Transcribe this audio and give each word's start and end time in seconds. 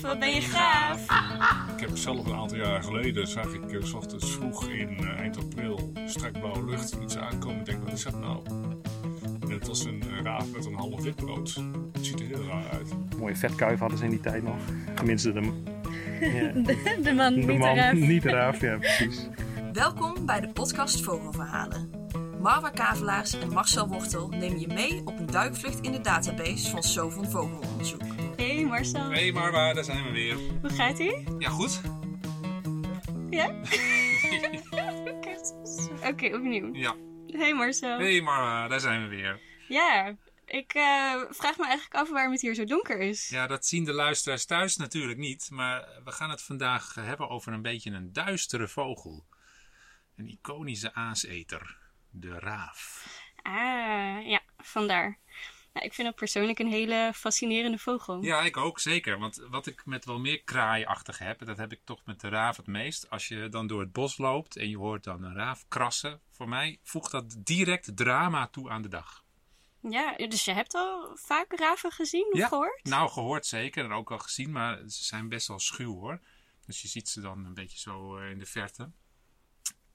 gaaf, 0.00 0.10
wat 0.10 0.18
ben 0.18 0.34
je 0.34 0.40
gaaf. 0.40 1.02
Ik 1.74 1.80
heb 1.80 1.96
zelf 1.96 2.26
een 2.26 2.34
aantal 2.34 2.56
jaar 2.56 2.82
geleden, 2.82 3.26
zag 3.26 3.52
ik 3.52 3.72
uh, 3.72 3.84
s 3.84 3.92
ochtends 3.92 4.32
vroeg 4.32 4.68
in 4.68 4.96
uh, 5.00 5.18
eind 5.18 5.36
april, 5.36 5.92
strak 6.06 6.32
blauwe 6.32 6.64
lucht, 6.64 6.96
iets 7.02 7.16
aankomen. 7.16 7.58
Ik 7.58 7.64
denk, 7.64 7.84
wat 7.84 7.92
is 7.92 8.02
dat 8.02 8.20
nou? 8.20 8.42
En 9.40 9.50
het 9.50 9.66
was 9.66 9.84
een 9.84 10.02
uh, 10.06 10.22
raaf 10.22 10.52
met 10.52 10.64
een 10.64 10.74
half 10.74 11.02
witbrood. 11.02 11.62
Het 11.92 12.06
ziet 12.06 12.20
er 12.20 12.26
heel 12.26 12.46
raar 12.46 12.70
uit. 12.72 13.18
Mooie 13.18 13.36
vetkuif 13.36 13.78
hadden 13.78 13.98
ze 13.98 14.04
in 14.04 14.10
die 14.10 14.20
tijd 14.20 14.42
nog. 14.42 14.58
Tenminste, 14.94 15.32
de, 15.32 15.40
ja. 16.20 16.52
de, 16.52 16.98
de 17.02 17.12
man, 17.12 17.34
de 17.34 17.40
niet 17.40 17.58
man, 17.58 17.76
raaf. 17.76 17.92
niet 17.92 18.22
de 18.22 18.30
raaf, 18.30 18.60
ja 18.60 18.76
precies. 18.76 19.28
Welkom 19.72 20.26
bij 20.26 20.40
de 20.40 20.48
podcast 20.48 21.00
Vogelverhalen. 21.00 21.90
Marwa 22.40 22.70
Kavelaars 22.70 23.38
en 23.38 23.52
Marcel 23.52 23.88
Wortel 23.88 24.28
nemen 24.28 24.60
je 24.60 24.66
mee 24.66 25.00
op 25.04 25.18
een 25.18 25.26
duikvlucht 25.26 25.80
in 25.80 25.92
de 25.92 26.00
database 26.00 26.70
van 26.70 26.82
Sovon 26.82 27.30
Vogelonderzoek. 27.30 28.02
Hey 28.40 28.64
Marcel. 28.64 29.10
Hey 29.10 29.32
Marwa, 29.32 29.72
daar 29.72 29.84
zijn 29.84 30.04
we 30.04 30.10
weer. 30.10 30.36
Hoe 30.60 30.70
gaat 30.70 30.98
ie? 30.98 31.24
Ja, 31.38 31.48
goed. 31.48 31.80
Ja? 33.30 33.46
Oké, 36.10 36.34
opnieuw. 36.34 36.74
Ja. 36.74 36.96
Hey 37.26 37.54
Marcel. 37.54 37.98
Hey 37.98 38.20
Marwa, 38.20 38.68
daar 38.68 38.80
zijn 38.80 39.02
we 39.02 39.08
weer. 39.08 39.40
Ja, 39.68 40.16
ik 40.46 40.74
uh, 40.74 40.82
vraag 41.30 41.56
me 41.56 41.64
eigenlijk 41.64 41.94
af 41.94 42.10
waarom 42.10 42.32
het 42.32 42.40
hier 42.40 42.54
zo 42.54 42.64
donker 42.64 42.98
is. 42.98 43.28
Ja, 43.28 43.46
dat 43.46 43.66
zien 43.66 43.84
de 43.84 43.92
luisteraars 43.92 44.44
thuis 44.44 44.76
natuurlijk 44.76 45.18
niet. 45.18 45.48
Maar 45.50 45.88
we 46.04 46.12
gaan 46.12 46.30
het 46.30 46.42
vandaag 46.42 46.94
hebben 46.94 47.28
over 47.28 47.52
een 47.52 47.62
beetje 47.62 47.90
een 47.90 48.12
duistere 48.12 48.68
vogel. 48.68 49.24
Een 50.16 50.28
iconische 50.28 50.94
aaseter. 50.94 51.76
De 52.10 52.38
raaf. 52.38 53.08
Ah, 53.42 54.26
ja, 54.26 54.40
vandaar. 54.58 55.18
Nou, 55.72 55.86
ik 55.86 55.94
vind 55.94 56.08
het 56.08 56.16
persoonlijk 56.16 56.58
een 56.58 56.70
hele 56.70 57.12
fascinerende 57.14 57.78
vogel. 57.78 58.22
Ja, 58.22 58.42
ik 58.42 58.56
ook, 58.56 58.78
zeker. 58.78 59.18
Want 59.18 59.46
wat 59.50 59.66
ik 59.66 59.86
met 59.86 60.04
wel 60.04 60.18
meer 60.18 60.42
kraaiachtig 60.42 61.18
heb, 61.18 61.44
dat 61.44 61.56
heb 61.56 61.72
ik 61.72 61.80
toch 61.84 62.00
met 62.04 62.20
de 62.20 62.28
raaf 62.28 62.56
het 62.56 62.66
meest. 62.66 63.10
Als 63.10 63.28
je 63.28 63.48
dan 63.48 63.66
door 63.66 63.80
het 63.80 63.92
bos 63.92 64.18
loopt 64.18 64.56
en 64.56 64.68
je 64.68 64.76
hoort 64.76 65.04
dan 65.04 65.22
een 65.22 65.34
raaf 65.34 65.64
krassen. 65.68 66.20
Voor 66.30 66.48
mij 66.48 66.78
voegt 66.82 67.10
dat 67.10 67.36
direct 67.38 67.96
drama 67.96 68.48
toe 68.48 68.70
aan 68.70 68.82
de 68.82 68.88
dag. 68.88 69.24
Ja, 69.88 70.16
dus 70.16 70.44
je 70.44 70.52
hebt 70.52 70.74
al 70.74 71.16
vaak 71.16 71.52
raven 71.52 71.90
gezien 71.92 72.28
of 72.32 72.38
ja, 72.38 72.48
gehoord? 72.48 72.84
Nou, 72.84 73.10
gehoord 73.10 73.46
zeker 73.46 73.84
en 73.84 73.92
ook 73.92 74.10
al 74.10 74.18
gezien, 74.18 74.52
maar 74.52 74.76
ze 74.76 75.04
zijn 75.04 75.28
best 75.28 75.48
wel 75.48 75.58
schuw 75.58 75.94
hoor. 75.94 76.20
Dus 76.66 76.82
je 76.82 76.88
ziet 76.88 77.08
ze 77.08 77.20
dan 77.20 77.44
een 77.44 77.54
beetje 77.54 77.78
zo 77.78 78.16
in 78.16 78.38
de 78.38 78.46
verte. 78.46 78.90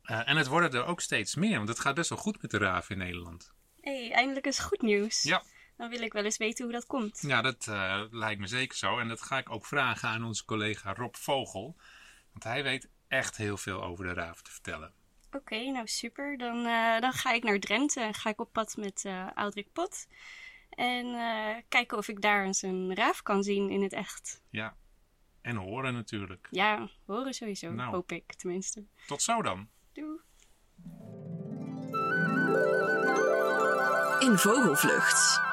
Uh, 0.03 0.29
en 0.29 0.37
het 0.37 0.47
worden 0.47 0.71
er 0.71 0.85
ook 0.85 1.01
steeds 1.01 1.35
meer, 1.35 1.57
want 1.57 1.69
het 1.69 1.79
gaat 1.79 1.95
best 1.95 2.09
wel 2.09 2.17
goed 2.17 2.41
met 2.41 2.51
de 2.51 2.57
raven 2.57 2.91
in 2.91 3.05
Nederland. 3.05 3.53
Hé, 3.81 4.05
hey, 4.05 4.11
eindelijk 4.11 4.47
is 4.47 4.59
goed 4.59 4.81
nieuws. 4.81 5.23
Ja. 5.23 5.43
Dan 5.77 5.89
wil 5.89 6.01
ik 6.01 6.13
wel 6.13 6.23
eens 6.23 6.37
weten 6.37 6.63
hoe 6.63 6.73
dat 6.73 6.85
komt. 6.85 7.21
Ja, 7.21 7.41
dat 7.41 7.65
uh, 7.69 8.01
lijkt 8.11 8.41
me 8.41 8.47
zeker 8.47 8.77
zo. 8.77 8.99
En 8.99 9.07
dat 9.07 9.21
ga 9.21 9.37
ik 9.37 9.49
ook 9.49 9.65
vragen 9.65 10.09
aan 10.09 10.23
onze 10.23 10.45
collega 10.45 10.93
Rob 10.93 11.15
Vogel. 11.15 11.75
Want 12.31 12.43
hij 12.43 12.63
weet 12.63 12.89
echt 13.07 13.37
heel 13.37 13.57
veel 13.57 13.83
over 13.83 14.05
de 14.05 14.13
raven 14.13 14.43
te 14.43 14.51
vertellen. 14.51 14.93
Oké, 15.27 15.37
okay, 15.37 15.69
nou 15.69 15.87
super. 15.87 16.37
Dan, 16.37 16.57
uh, 16.57 16.99
dan 16.99 17.13
ga 17.13 17.31
ik 17.31 17.43
naar 17.43 17.59
Drenthe 17.59 18.01
en 18.01 18.13
ga 18.13 18.29
ik 18.29 18.39
op 18.39 18.51
pad 18.51 18.77
met 18.77 19.03
uh, 19.05 19.27
Pot. 19.73 20.07
En 20.69 21.15
kijken 21.69 21.97
of 21.97 22.07
ik 22.07 22.21
daar 22.21 22.45
eens 22.45 22.61
een 22.61 22.95
raaf 22.95 23.21
kan 23.21 23.43
zien 23.43 23.69
in 23.69 23.83
het 23.83 23.93
echt. 23.93 24.41
Ja, 24.49 24.75
en 25.41 25.55
horen 25.55 25.93
natuurlijk. 25.93 26.47
Ja, 26.51 26.89
horen 27.05 27.33
sowieso, 27.33 27.71
nou, 27.71 27.91
hoop 27.91 28.11
ik 28.11 28.33
tenminste. 28.33 28.83
Tot 29.07 29.21
zo 29.21 29.41
dan. 29.41 29.69
Doei. 29.93 30.19
In 34.19 34.37
Vogelvlucht. 34.37 35.44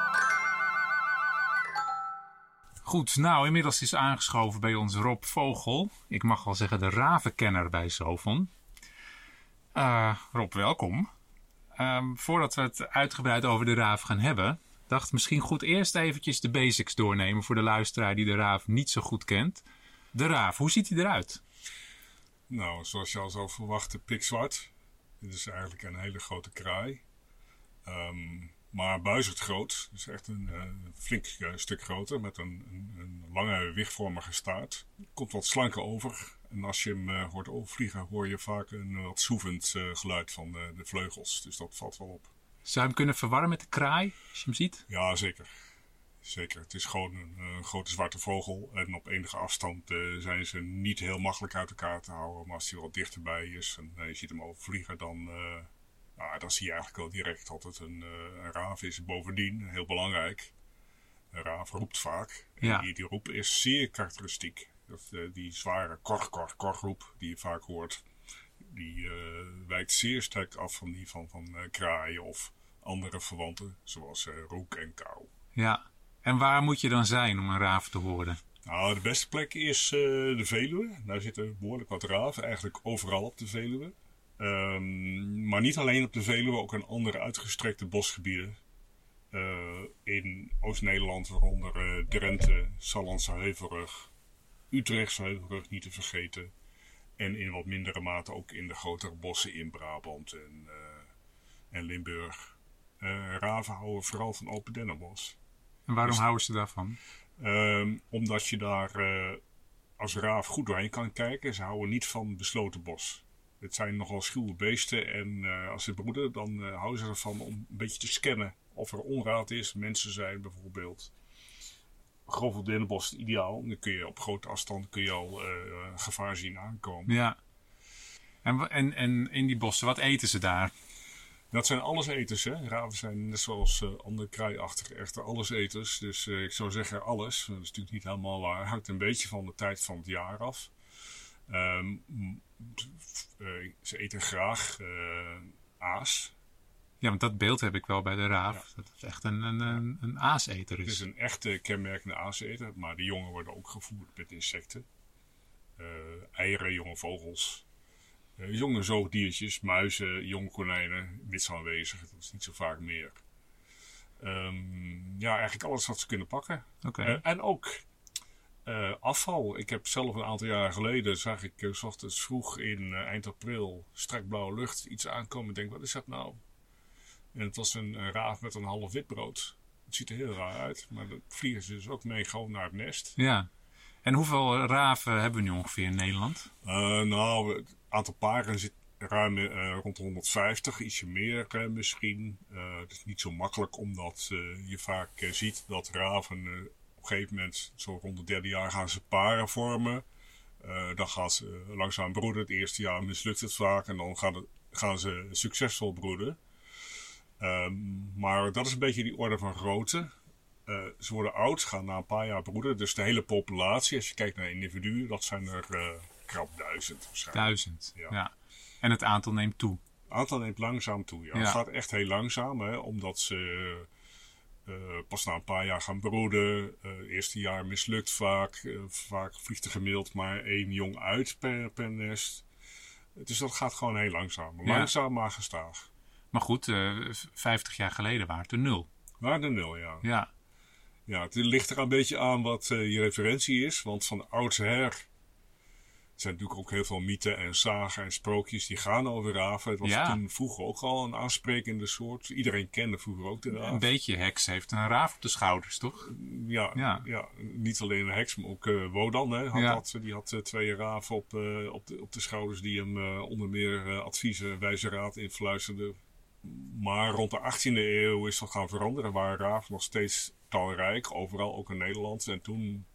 Goed, 2.93 3.15
nou 3.15 3.45
inmiddels 3.45 3.81
is 3.81 3.95
aangeschoven 3.95 4.61
bij 4.61 4.75
ons 4.75 4.95
Rob 4.95 5.23
Vogel. 5.23 5.89
Ik 6.07 6.23
mag 6.23 6.43
wel 6.43 6.55
zeggen 6.55 6.79
de 6.79 6.89
ravenkenner 6.89 7.69
bij 7.69 7.89
Sovon. 7.89 8.51
Uh, 9.73 10.17
Rob, 10.31 10.53
welkom. 10.53 11.09
Um, 11.77 12.17
voordat 12.17 12.55
we 12.55 12.61
het 12.61 12.87
uitgebreid 12.87 13.45
over 13.45 13.65
de 13.65 13.73
raaf 13.73 14.01
gaan 14.01 14.19
hebben, 14.19 14.59
dacht 14.87 15.11
misschien 15.11 15.39
goed 15.39 15.61
eerst 15.61 15.95
eventjes 15.95 16.39
de 16.39 16.49
basics 16.49 16.95
doornemen 16.95 17.43
voor 17.43 17.55
de 17.55 17.61
luisteraar 17.61 18.15
die 18.15 18.25
de 18.25 18.35
raaf 18.35 18.67
niet 18.67 18.89
zo 18.89 19.01
goed 19.01 19.25
kent. 19.25 19.63
De 20.11 20.27
raaf, 20.27 20.57
hoe 20.57 20.71
ziet 20.71 20.89
hij 20.89 20.97
eruit? 20.97 21.43
Nou, 22.47 22.85
zoals 22.85 23.11
je 23.11 23.19
al 23.19 23.29
zou 23.29 23.49
verwachten, 23.49 24.03
pikzwart. 24.03 24.71
Dit 25.19 25.33
is 25.33 25.47
eigenlijk 25.47 25.83
een 25.83 25.99
hele 25.99 26.19
grote 26.19 26.51
kraai. 26.51 27.01
Um, 27.87 28.51
maar 28.73 29.01
buizerd 29.01 29.39
groot. 29.39 29.89
Dus 29.91 30.07
echt 30.07 30.27
een 30.27 30.49
uh, 30.51 30.63
flink 30.95 31.35
uh, 31.39 31.51
stuk 31.55 31.81
groter 31.81 32.21
met 32.21 32.37
een, 32.37 32.67
een, 32.71 32.95
een, 32.97 33.25
lange 33.33 33.71
wichtvormige 33.73 34.33
staart. 34.33 34.85
Komt 35.13 35.31
wat 35.31 35.45
slanker 35.45 35.81
over. 35.81 36.37
En 36.49 36.63
als 36.63 36.83
je 36.83 36.89
hem 36.89 37.09
uh, 37.09 37.29
hoort 37.29 37.49
overvliegen 37.49 37.99
hoor 38.09 38.27
je 38.27 38.37
vaak 38.37 38.71
een 38.71 39.03
wat 39.03 39.19
soevend 39.19 39.73
geluid 39.93 40.31
van 40.31 40.51
de, 40.51 40.71
de, 40.75 40.85
vleugels. 40.85 41.41
Dus 41.41 41.57
dat 41.57 41.75
valt 41.75 41.97
wel 41.97 42.07
op. 42.07 42.31
Zou 42.61 42.79
je 42.79 42.81
hem 42.81 42.93
kunnen 42.93 43.15
verwarren 43.15 43.49
met 43.49 43.59
de 43.59 43.65
kraai 43.69 44.13
als 44.29 44.39
je 44.39 44.45
hem 44.45 44.53
ziet? 44.53 44.85
Ja, 44.87 45.15
zeker. 45.15 45.47
Zeker. 46.19 46.61
Het 46.61 46.73
is 46.73 46.85
gewoon 46.85 47.15
een, 47.15 47.37
een 47.37 47.63
grote 47.63 47.91
zwarte 47.91 48.19
vogel. 48.19 48.69
En 48.73 48.95
op 48.95 49.07
enige 49.07 49.37
afstand 49.37 49.93
zijn 50.19 50.45
ze 50.45 50.59
niet 50.59 50.99
heel 50.99 51.19
makkelijk 51.19 51.55
uit 51.55 51.69
elkaar 51.69 52.01
te 52.01 52.11
houden. 52.11 52.47
Maar 52.47 52.55
als 52.55 52.71
hij 52.71 52.79
wat 52.79 52.93
dichterbij 52.93 53.45
is 53.45 53.77
en 53.79 54.07
je 54.07 54.13
ziet 54.13 54.29
hem 54.29 54.43
overvliegen 54.43 54.97
dan... 54.97 55.29
Nou, 56.17 56.39
dan 56.39 56.51
zie 56.51 56.65
je 56.65 56.71
eigenlijk 56.71 57.03
al 57.03 57.09
direct 57.09 57.47
dat 57.47 57.63
het 57.63 57.79
een, 57.79 58.03
uh, 58.03 58.43
een 58.43 58.51
raaf 58.51 58.81
is. 58.81 59.05
Bovendien, 59.05 59.69
heel 59.69 59.85
belangrijk, 59.85 60.53
een 61.31 61.41
raaf 61.43 61.71
roept 61.71 61.99
vaak. 61.99 62.47
En 62.53 62.67
ja. 62.67 62.81
die, 62.81 62.93
die 62.93 63.07
roep 63.07 63.29
is 63.29 63.61
zeer 63.61 63.89
karakteristiek. 63.89 64.71
Dat, 64.87 65.09
uh, 65.11 65.33
die 65.33 65.51
zware 65.51 65.97
kor, 66.01 66.29
kor, 66.29 66.53
kor 66.55 66.77
roep 66.81 67.13
die 67.17 67.29
je 67.29 67.37
vaak 67.37 67.63
hoort, 67.63 68.03
die 68.57 68.95
uh, 68.95 69.11
wijkt 69.67 69.91
zeer 69.91 70.21
sterk 70.21 70.55
af 70.55 70.75
van 70.75 70.91
die 70.91 71.09
van, 71.09 71.29
van 71.29 71.67
kraaien 71.71 72.23
of 72.23 72.53
andere 72.79 73.21
verwanten, 73.21 73.77
zoals 73.83 74.29
roek 74.47 74.75
en 74.75 74.93
kou. 74.93 75.25
Ja, 75.51 75.91
en 76.21 76.37
waar 76.37 76.61
moet 76.61 76.81
je 76.81 76.89
dan 76.89 77.05
zijn 77.05 77.39
om 77.39 77.49
een 77.49 77.59
raaf 77.59 77.89
te 77.89 77.97
horen? 77.97 78.37
Nou, 78.63 78.93
de 78.93 79.01
beste 79.01 79.29
plek 79.29 79.53
is 79.53 79.89
de 79.89 80.41
Veluwe. 80.43 81.01
Daar 81.05 81.21
zitten 81.21 81.57
behoorlijk 81.59 81.89
wat 81.89 82.03
raven, 82.03 82.43
eigenlijk 82.43 82.79
overal 82.83 83.23
op 83.23 83.37
de 83.37 83.47
Veluwe. 83.47 83.93
Um, 84.43 85.47
maar 85.47 85.61
niet 85.61 85.77
alleen 85.77 86.03
op 86.03 86.13
de 86.13 86.21
Veluwe, 86.21 86.57
ook 86.57 86.73
in 86.73 86.85
andere 86.85 87.19
uitgestrekte 87.19 87.85
bosgebieden. 87.85 88.57
Uh, 89.31 89.79
in 90.03 90.51
Oost-Nederland, 90.59 91.27
waaronder 91.27 91.97
uh, 91.97 92.05
Drenthe, 92.05 92.67
Sallandse 92.77 93.31
Heuvelrug, 93.31 94.11
Utrechtse 94.69 95.23
Heuvelrug 95.23 95.69
niet 95.69 95.81
te 95.81 95.91
vergeten. 95.91 96.51
En 97.15 97.35
in 97.39 97.51
wat 97.51 97.65
mindere 97.65 98.01
mate 98.01 98.33
ook 98.33 98.51
in 98.51 98.67
de 98.67 98.73
grotere 98.73 99.15
bossen 99.15 99.53
in 99.53 99.69
Brabant 99.69 100.33
en, 100.33 100.63
uh, 100.65 100.73
en 101.69 101.83
Limburg. 101.83 102.57
raven 103.39 103.73
houden 103.73 104.03
vooral 104.03 104.33
van 104.33 104.49
open 104.49 104.73
dennenbos. 104.73 105.37
En 105.85 105.93
waarom 105.93 106.11
dus, 106.11 106.21
houden 106.21 106.45
ze 106.45 106.51
daarvan? 106.51 106.97
Um, 107.43 108.01
omdat 108.09 108.47
je 108.47 108.57
daar 108.57 108.91
als 109.95 110.15
raaf 110.15 110.45
goed 110.45 110.65
doorheen 110.65 110.89
kan 110.89 111.13
kijken. 111.13 111.53
Ze 111.53 111.63
houden 111.63 111.89
niet 111.89 112.05
van 112.05 112.37
besloten 112.37 112.83
bos. 112.83 113.25
Het 113.63 113.75
zijn 113.75 113.95
nogal 113.95 114.21
schuwe 114.21 114.53
beesten 114.53 115.13
en 115.13 115.27
uh, 115.27 115.69
als 115.69 115.83
ze 115.83 115.93
broeden, 115.93 116.31
dan 116.31 116.59
uh, 116.59 116.77
houden 116.77 116.99
ze 116.99 117.07
ervan 117.07 117.39
om 117.39 117.53
een 117.53 117.65
beetje 117.69 117.99
te 117.99 118.07
scannen 118.07 118.55
of 118.73 118.91
er 118.91 118.99
onraad 118.99 119.51
is. 119.51 119.73
Mensen 119.73 120.11
zijn 120.11 120.41
bijvoorbeeld 120.41 121.13
grove 122.25 122.63
dennenbos 122.63 123.13
ideaal. 123.13 123.67
Dan 123.67 123.79
kun 123.79 123.93
je 123.93 124.07
op 124.07 124.19
grote 124.19 124.47
afstand 124.47 124.89
kun 124.89 125.03
je 125.03 125.11
al 125.11 125.45
uh, 125.45 125.49
gevaar 125.95 126.35
zien 126.35 126.59
aankomen. 126.59 127.15
Ja. 127.15 127.37
En, 128.41 128.69
en, 128.69 128.93
en 128.93 129.31
in 129.31 129.47
die 129.47 129.57
bossen, 129.57 129.87
wat 129.87 129.97
eten 129.97 130.27
ze 130.27 130.39
daar? 130.39 130.71
Dat 131.51 131.65
zijn 131.65 131.79
alleseters, 131.79 132.43
hè. 132.43 132.67
Raven 132.67 132.97
zijn 132.97 133.29
net 133.29 133.39
zoals 133.39 133.83
andere 134.03 134.29
kraaiachtige 134.29 134.95
echte 134.95 135.21
alleseters. 135.21 135.97
Dus 135.97 136.27
ik 136.27 136.51
zou 136.51 136.71
zeggen 136.71 137.03
alles. 137.03 137.45
Dat 137.45 137.61
is 137.61 137.67
natuurlijk 137.67 137.93
niet 137.93 138.03
helemaal 138.03 138.41
waar. 138.41 138.67
Hangt 138.67 138.87
een 138.87 138.97
beetje 138.97 139.27
van 139.27 139.45
de 139.45 139.55
tijd 139.55 139.83
van 139.83 139.97
het 139.97 140.05
jaar 140.05 140.37
af. 140.37 140.71
Um, 141.51 142.03
uh, 142.07 142.35
ze 143.81 143.97
eten 143.97 144.21
graag 144.21 144.79
uh, 144.79 145.35
aas. 145.77 146.35
Ja, 146.97 147.09
want 147.09 147.21
dat 147.21 147.37
beeld 147.37 147.61
heb 147.61 147.75
ik 147.75 147.85
wel 147.85 148.01
bij 148.01 148.15
de 148.15 148.27
raaf. 148.27 148.55
Ja. 148.55 148.75
Dat 148.75 148.89
het 148.93 149.03
echt 149.03 149.23
een, 149.23 149.41
een, 149.41 149.59
een, 149.59 149.97
een 150.01 150.19
aaseter 150.19 150.79
is. 150.79 150.85
Het 150.85 150.93
is 150.93 150.99
een 150.99 151.17
echte 151.17 151.59
kenmerkende 151.61 152.15
aaseter, 152.15 152.71
maar 152.75 152.95
de 152.95 153.03
jongen 153.03 153.31
worden 153.31 153.55
ook 153.55 153.69
gevoerd 153.69 154.17
met 154.17 154.31
insecten. 154.31 154.85
Uh, 155.77 155.87
eieren, 156.31 156.73
jonge 156.73 156.97
vogels. 156.97 157.65
jonge 158.35 158.83
zoogdiertjes, 158.83 159.59
muizen, 159.59 160.27
jonge 160.27 160.51
konijnen, 160.51 161.21
wits 161.29 161.51
aanwezig. 161.51 161.99
Dat 161.99 162.19
is 162.19 162.31
niet 162.31 162.43
zo 162.43 162.51
vaak 162.53 162.79
meer. 162.79 163.11
Um, 164.23 165.15
ja, 165.17 165.33
eigenlijk 165.33 165.63
alles 165.63 165.87
wat 165.87 165.99
ze 165.99 166.07
kunnen 166.07 166.27
pakken. 166.27 166.65
Okay. 166.81 167.19
en 167.21 167.41
ook 167.41 167.81
Uh, 168.65 168.93
afval. 168.99 169.57
Ik 169.57 169.69
heb 169.69 169.87
zelf 169.87 170.15
een 170.15 170.23
aantal 170.23 170.47
jaar 170.47 170.73
geleden, 170.73 171.17
zag 171.17 171.43
ik 171.43 171.61
uh, 171.61 171.73
s 171.73 171.83
ochtends 171.83 172.21
vroeg 172.21 172.59
in 172.59 172.81
uh, 172.81 172.97
eind 172.97 173.27
april, 173.27 173.85
strak 173.91 174.27
blauwe 174.27 174.53
lucht, 174.53 174.85
iets 174.85 175.07
aankomen. 175.07 175.49
Ik 175.49 175.55
denk, 175.55 175.71
wat 175.71 175.81
is 175.81 175.91
dat 175.91 176.07
nou? 176.07 176.33
En 177.33 177.41
het 177.41 177.55
was 177.55 177.73
een, 177.73 178.11
raaf 178.11 178.41
met 178.41 178.55
een 178.55 178.63
half 178.63 178.91
witbrood. 178.91 179.57
Het 179.85 179.95
ziet 179.95 180.09
er 180.09 180.15
heel 180.15 180.33
raar 180.33 180.59
uit, 180.59 180.87
maar 180.89 181.07
dan 181.07 181.21
vliegen 181.27 181.63
ze 181.63 181.73
dus 181.73 181.87
ook 181.87 182.03
mee 182.03 182.25
gewoon 182.25 182.51
naar 182.51 182.63
het 182.63 182.73
nest. 182.73 183.11
Ja. 183.15 183.49
En 184.01 184.13
hoeveel 184.13 184.65
raven 184.65 185.21
hebben 185.21 185.43
we 185.43 185.49
nu 185.49 185.55
ongeveer 185.57 185.85
in 185.85 185.95
Nederland? 185.95 186.53
Eh, 186.63 187.01
nou, 187.01 187.55
het 187.55 187.75
aantal 187.89 188.13
paren 188.13 188.59
zit 188.59 188.73
ruim 188.97 189.37
eh, 189.37 189.77
rond 189.83 189.95
de 189.95 190.03
150, 190.03 190.79
ietsje 190.79 191.07
meer 191.07 191.45
eh, 191.47 191.67
misschien. 191.67 192.37
Eh, 192.49 192.79
het 192.79 192.91
is 192.91 193.05
niet 193.05 193.21
zo 193.21 193.31
makkelijk 193.31 193.77
omdat 193.77 194.29
eh, 194.31 194.69
je 194.69 194.77
vaak 194.77 195.21
eh, 195.21 195.31
ziet 195.31 195.63
dat 195.67 195.89
raven 195.93 196.45
eh, 196.45 196.51
een 197.03 197.15
gegeven 197.17 197.35
moment, 197.35 197.71
zo 197.75 197.97
rond 198.01 198.17
het 198.17 198.27
derde 198.27 198.47
jaar, 198.47 198.71
gaan 198.71 198.89
ze 198.89 199.01
paren 199.01 199.49
vormen. 199.49 200.03
Eh, 200.61 200.95
dan 200.95 201.07
gaan 201.07 201.31
ze 201.31 201.63
eh, 201.69 201.75
langzaam 201.75 202.11
broeden. 202.11 202.41
Het 202.41 202.49
eerste 202.51 202.81
jaar 202.81 203.03
mislukt 203.03 203.39
het 203.39 203.53
vaak 203.55 203.87
en 203.87 203.97
dan 203.97 204.17
gaan, 204.17 204.33
het- 204.33 204.45
gaan 204.71 204.99
ze 204.99 205.27
succesvol 205.31 205.93
broeden. 205.93 206.37
Ehm, 207.37 207.73
maar 208.19 208.51
dat 208.51 208.65
is 208.65 208.73
een 208.73 208.79
beetje 208.79 209.03
die 209.03 209.17
orde 209.17 209.37
van 209.37 209.55
grootte. 209.55 210.09
Eh, 210.65 210.83
ze 210.99 211.13
worden 211.13 211.33
oud, 211.33 211.63
gaan 211.63 211.85
na 211.85 211.97
een 211.97 212.05
paar 212.05 212.27
jaar 212.27 212.41
broeden. 212.41 212.77
Dus 212.77 212.93
de 212.93 213.01
hele 213.01 213.21
populatie, 213.21 213.97
als 213.97 214.07
je 214.09 214.13
kijkt 214.15 214.37
naar 214.37 214.51
individuen, 214.51 215.07
dat 215.07 215.23
zijn 215.23 215.47
er 215.47 215.65
krap 216.25 216.57
duizend 216.57 217.05
waarschijnlijk. 217.05 217.45
Duizend. 217.45 217.91
Ja. 217.95 218.07
Ja. 218.11 218.31
En 218.79 218.91
het 218.91 219.03
aantal 219.03 219.33
neemt 219.33 219.57
toe. 219.57 219.77
Het 220.03 220.11
aantal 220.17 220.39
neemt 220.39 220.57
langzaam 220.57 221.05
toe. 221.05 221.23
Ja. 221.25 221.31
Ja. 221.33 221.39
Het 221.39 221.47
gaat 221.47 221.67
echt 221.67 221.91
heel 221.91 222.05
langzaam, 222.07 222.59
hè, 222.61 222.75
omdat 222.77 223.19
ze 223.19 223.85
pas 225.07 225.25
na 225.25 225.33
een 225.33 225.43
paar 225.43 225.65
jaar 225.65 225.81
gaan 225.81 225.99
broeden. 225.99 226.75
Eh, 226.81 226.91
eerste 226.91 227.39
jaar 227.39 227.65
mislukt 227.65 228.11
vaak. 228.11 228.55
Eh, 228.55 228.79
vaak 228.87 229.39
vliegt 229.39 229.65
er 229.65 229.71
gemiddeld 229.71 230.13
maar 230.13 230.43
één 230.43 230.71
jong 230.71 230.99
uit 230.99 231.35
per, 231.39 231.69
per 231.69 231.91
nest. 231.91 232.45
Dus 233.13 233.37
dat 233.37 233.51
gaat 233.51 233.73
gewoon 233.73 233.97
heel 233.97 234.11
langzaam. 234.11 234.65
Ja. 234.65 234.77
Langzaam, 234.77 235.13
maar 235.13 235.31
gestaag. 235.31 235.91
Maar 236.29 236.41
goed, 236.41 236.67
eh 236.67 236.97
50 237.33 237.75
jaar 237.75 237.91
geleden 237.91 238.27
waren 238.27 238.41
het 238.41 238.51
er 238.51 238.57
nul. 238.57 238.89
Maar 239.19 239.41
de 239.41 239.49
nul, 239.49 239.77
ja. 239.77 239.97
Ja. 240.01 240.31
Ja, 241.05 241.21
het 241.21 241.35
ligt 241.35 241.69
er 241.69 241.77
een 241.77 241.89
beetje 241.89 242.19
aan 242.19 242.41
wat 242.41 242.69
eh, 242.71 242.91
je 242.91 242.99
referentie 242.99 243.65
is. 243.65 243.81
Want 243.81 244.05
van 244.05 244.29
oudsher 244.29 245.07
zijn 246.23 246.33
natuurlijk 246.33 246.59
ook 246.59 246.71
heel 246.71 246.83
veel 246.83 246.99
mythen 246.99 247.37
en 247.37 247.55
zagen 247.55 248.03
en 248.03 248.11
sprookjes 248.11 248.67
die 248.67 248.77
gaan 248.77 249.07
over 249.07 249.33
raven. 249.33 249.71
Het 249.71 249.79
was 249.79 249.89
Ja. 249.89 250.11
toen 250.13 250.29
vroeger 250.29 250.63
ook 250.65 250.79
al 250.79 251.05
een 251.05 251.15
aansprekende 251.15 251.87
soort. 251.87 252.29
Iedereen 252.29 252.69
kende 252.69 252.97
vroeger 252.97 253.25
ook 253.25 253.41
de 253.41 253.51
raaf. 253.51 253.71
Een 253.71 253.79
beetje 253.79 254.15
heks 254.17 254.45
heeft 254.45 254.71
een 254.71 254.87
raaf 254.87 255.15
op 255.15 255.21
de 255.21 255.27
schouders, 255.27 255.77
toch? 255.77 256.11
Ja, 256.47 256.71
Ja. 256.75 257.01
ja. 257.03 257.27
niet 257.37 257.81
alleen 257.81 258.07
een 258.07 258.13
heks, 258.13 258.35
maar 258.35 258.49
ook 258.49 258.67
eh, 258.67 258.91
Wodan. 258.91 259.31
Hè, 259.31 259.47
had 259.47 259.61
Ja. 259.61 259.73
dat, 259.73 259.95
die 260.01 260.13
had 260.13 260.31
eh, 260.33 260.39
twee 260.39 260.75
raven 260.75 261.15
op, 261.15 261.33
eh, 261.33 261.73
op, 261.73 261.87
de, 261.87 262.01
op 262.01 262.11
de 262.11 262.19
schouders 262.19 262.61
die 262.61 262.79
hem 262.79 263.21
onder 263.21 263.49
meer 263.49 264.01
adviezen, 264.01 264.59
wijze 264.59 264.89
raad 264.89 265.17
influisterden. 265.17 265.95
Maar 266.79 267.11
rond 267.11 267.31
de 267.31 267.39
18e 267.39 267.77
eeuw 267.77 268.27
is 268.27 268.39
dat 268.39 268.51
gaan 268.51 268.69
veranderen. 268.69 269.11
Waren 269.11 269.37
raven 269.37 269.71
nog 269.71 269.83
steeds 269.83 270.33
talrijk, 270.49 271.15
overal 271.15 271.55
ook 271.55 271.69
in 271.69 271.77
Nederland. 271.77 272.27
En 272.27 272.41
toen 272.41 272.85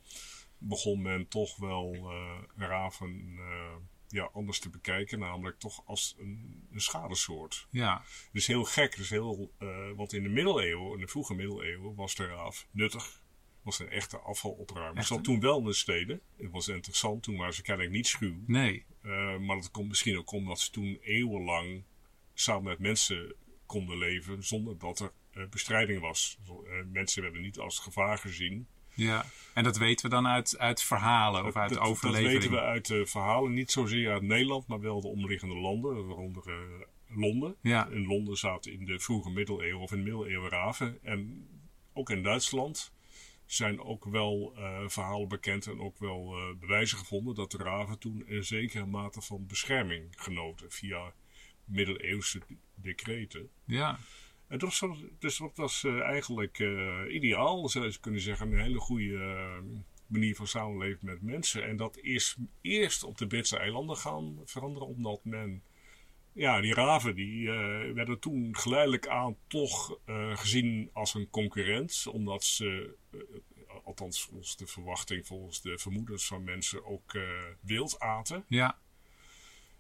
begon 0.59 1.03
men 1.03 1.29
toch 1.29 1.57
wel 1.57 1.95
eh, 1.95 2.43
raven 2.57 3.37
eh, 3.39 3.77
ja, 4.09 4.31
anders 4.33 4.59
te 4.59 4.71
bekijken. 4.71 5.19
Namelijk 5.19 5.59
toch 5.59 5.83
als 5.87 6.15
een, 6.19 6.67
een 6.73 6.81
schadesoort. 6.81 7.67
Ja. 7.71 8.03
Dus 8.33 8.47
heel 8.47 8.65
gek. 8.65 8.97
Dus 8.97 9.11
heel, 9.11 9.53
eh, 9.59 9.91
want 9.97 10.13
in 10.13 10.23
de 10.23 10.29
middeleeuwen, 10.29 10.93
in 10.93 11.01
de 11.01 11.09
vroege 11.09 11.35
middeleeuwen, 11.35 11.95
was 11.95 12.15
de 12.15 12.27
raaf 12.27 12.67
nuttig. 12.71 13.23
Was 13.63 13.79
een 13.79 13.91
echte 13.91 14.19
afvalopruimer. 14.19 14.97
Echt, 14.97 15.07
Zat 15.07 15.17
hè? 15.17 15.23
toen 15.25 15.41
wel 15.41 15.59
in 15.59 15.65
de 15.65 15.73
steden. 15.73 16.21
Het 16.37 16.51
was 16.51 16.69
interessant. 16.69 17.23
Toen 17.23 17.37
waren 17.37 17.55
ze 17.55 17.63
kennelijk 17.63 17.95
niet 17.95 18.07
schuw. 18.07 18.43
Nee. 18.47 18.87
Maar 19.41 19.57
dat 19.57 19.71
komt 19.71 19.89
misschien 19.89 20.19
ook 20.19 20.33
omdat 20.33 20.61
ze 20.61 20.71
toen 20.71 20.99
eeuwenlang 21.03 21.85
samen 22.35 22.65
met 22.65 22.79
mensen 22.79 23.35
konden 23.67 23.99
leven. 23.99 24.45
Zonder 24.45 24.79
dat 24.79 25.13
er 25.31 25.49
bestrijding 25.49 26.01
was. 26.01 26.39
Mensen 26.93 27.23
werden 27.23 27.43
niet 27.43 27.59
als 27.59 27.79
gevaar 27.79 28.19
gezien. 28.19 28.67
Ja. 28.99 29.25
En 29.55 29.65
dat 29.65 29.77
weten 29.77 30.05
we 30.05 30.15
dan 30.15 30.27
uit, 30.27 30.59
uit 30.59 30.83
verhalen 30.83 31.45
of 31.45 31.57
uit 31.57 31.69
dat, 31.69 31.79
dat 31.79 31.89
overleveringen. 31.89 32.41
weten 32.41 32.51
we 32.51 32.61
uit 32.61 32.87
de 32.87 33.07
verhalen. 33.07 33.55
Niet 33.55 33.71
zozeer 33.71 34.13
uit 34.13 34.23
Nederland, 34.23 34.67
maar 34.67 34.81
wel 34.81 35.01
de 35.01 35.09
omliggende 35.09 35.55
landen. 35.55 36.07
Waaronder 36.07 36.43
eh, 36.49 37.17
Londen. 37.17 37.57
Ja. 37.63 37.87
In 37.87 38.07
Londen 38.07 38.37
zaten 38.37 38.73
in 38.73 38.85
de 38.85 38.99
vroege 38.99 39.31
middeleeuwen 39.31 39.81
of 39.81 39.93
in 39.93 39.99
de 39.99 40.11
middeleeuwen 40.11 40.51
raven. 40.51 40.99
En 41.03 41.49
ook 41.93 42.11
in 42.11 42.23
Duitsland 42.23 42.93
zijn 43.47 43.81
ook 43.81 44.05
wel 44.05 44.53
eh, 44.57 44.81
verhalen 44.87 45.29
bekend 45.29 45.67
en 45.67 45.81
ook 45.81 45.99
wel 45.99 46.35
bewijzen 46.61 46.99
gevonden 46.99 47.35
dat 47.35 47.51
de 47.51 47.59
raven 47.59 47.99
toen 47.99 48.25
een 48.27 48.45
zekere 48.45 48.87
mate 48.87 49.21
van 49.21 49.47
bescherming 49.47 50.05
genoten 50.17 50.71
via 50.71 51.13
middeleeuwse 51.65 52.41
decreten. 52.75 53.49
Ja. 53.65 53.99
Dus 55.19 55.39
dat 55.39 55.57
was 55.57 55.85
eh, 55.85 56.01
eigenlijk 56.01 56.59
eh, 56.59 57.15
ideaal, 57.15 57.69
zou 57.69 57.85
je 57.85 57.99
kunnen 58.01 58.21
zeggen. 58.21 58.53
Een 58.53 58.61
hele 58.61 58.81
goede 58.81 59.15
eh, 59.15 59.59
manier 60.07 60.37
van 60.37 60.47
samenleven 60.47 61.07
met 61.07 61.23
mensen. 61.23 61.65
En 61.65 61.77
dat 61.77 61.99
is 61.99 62.37
eerst 62.61 63.05
op 63.05 63.19
de 63.19 63.27
Britse 63.27 63.59
eilanden 63.59 63.97
gaan 63.97 64.41
veranderen, 64.45 64.89
omdat 64.89 65.21
men... 65.25 65.63
Ja, 66.33 66.61
die 66.61 66.75
raven 66.75 67.15
die, 67.15 67.51
werden 67.95 68.19
toen 68.19 68.57
geleidelijk 68.57 69.07
aan 69.09 69.37
toch 69.47 69.99
gezien 70.35 70.91
als 70.93 71.15
een 71.15 71.31
concurrent. 71.31 72.07
Omdat 72.13 72.45
ze, 72.45 72.95
althans 73.85 74.23
volgens 74.23 74.57
de 74.57 74.67
verwachting, 74.67 75.27
volgens 75.27 75.63
de 75.63 75.79
vermoedens 75.79 76.27
van 76.27 76.45
mensen, 76.45 76.85
ook 76.87 77.19
wild 77.61 77.99
aten. 78.01 78.45
Ja. 78.49 78.79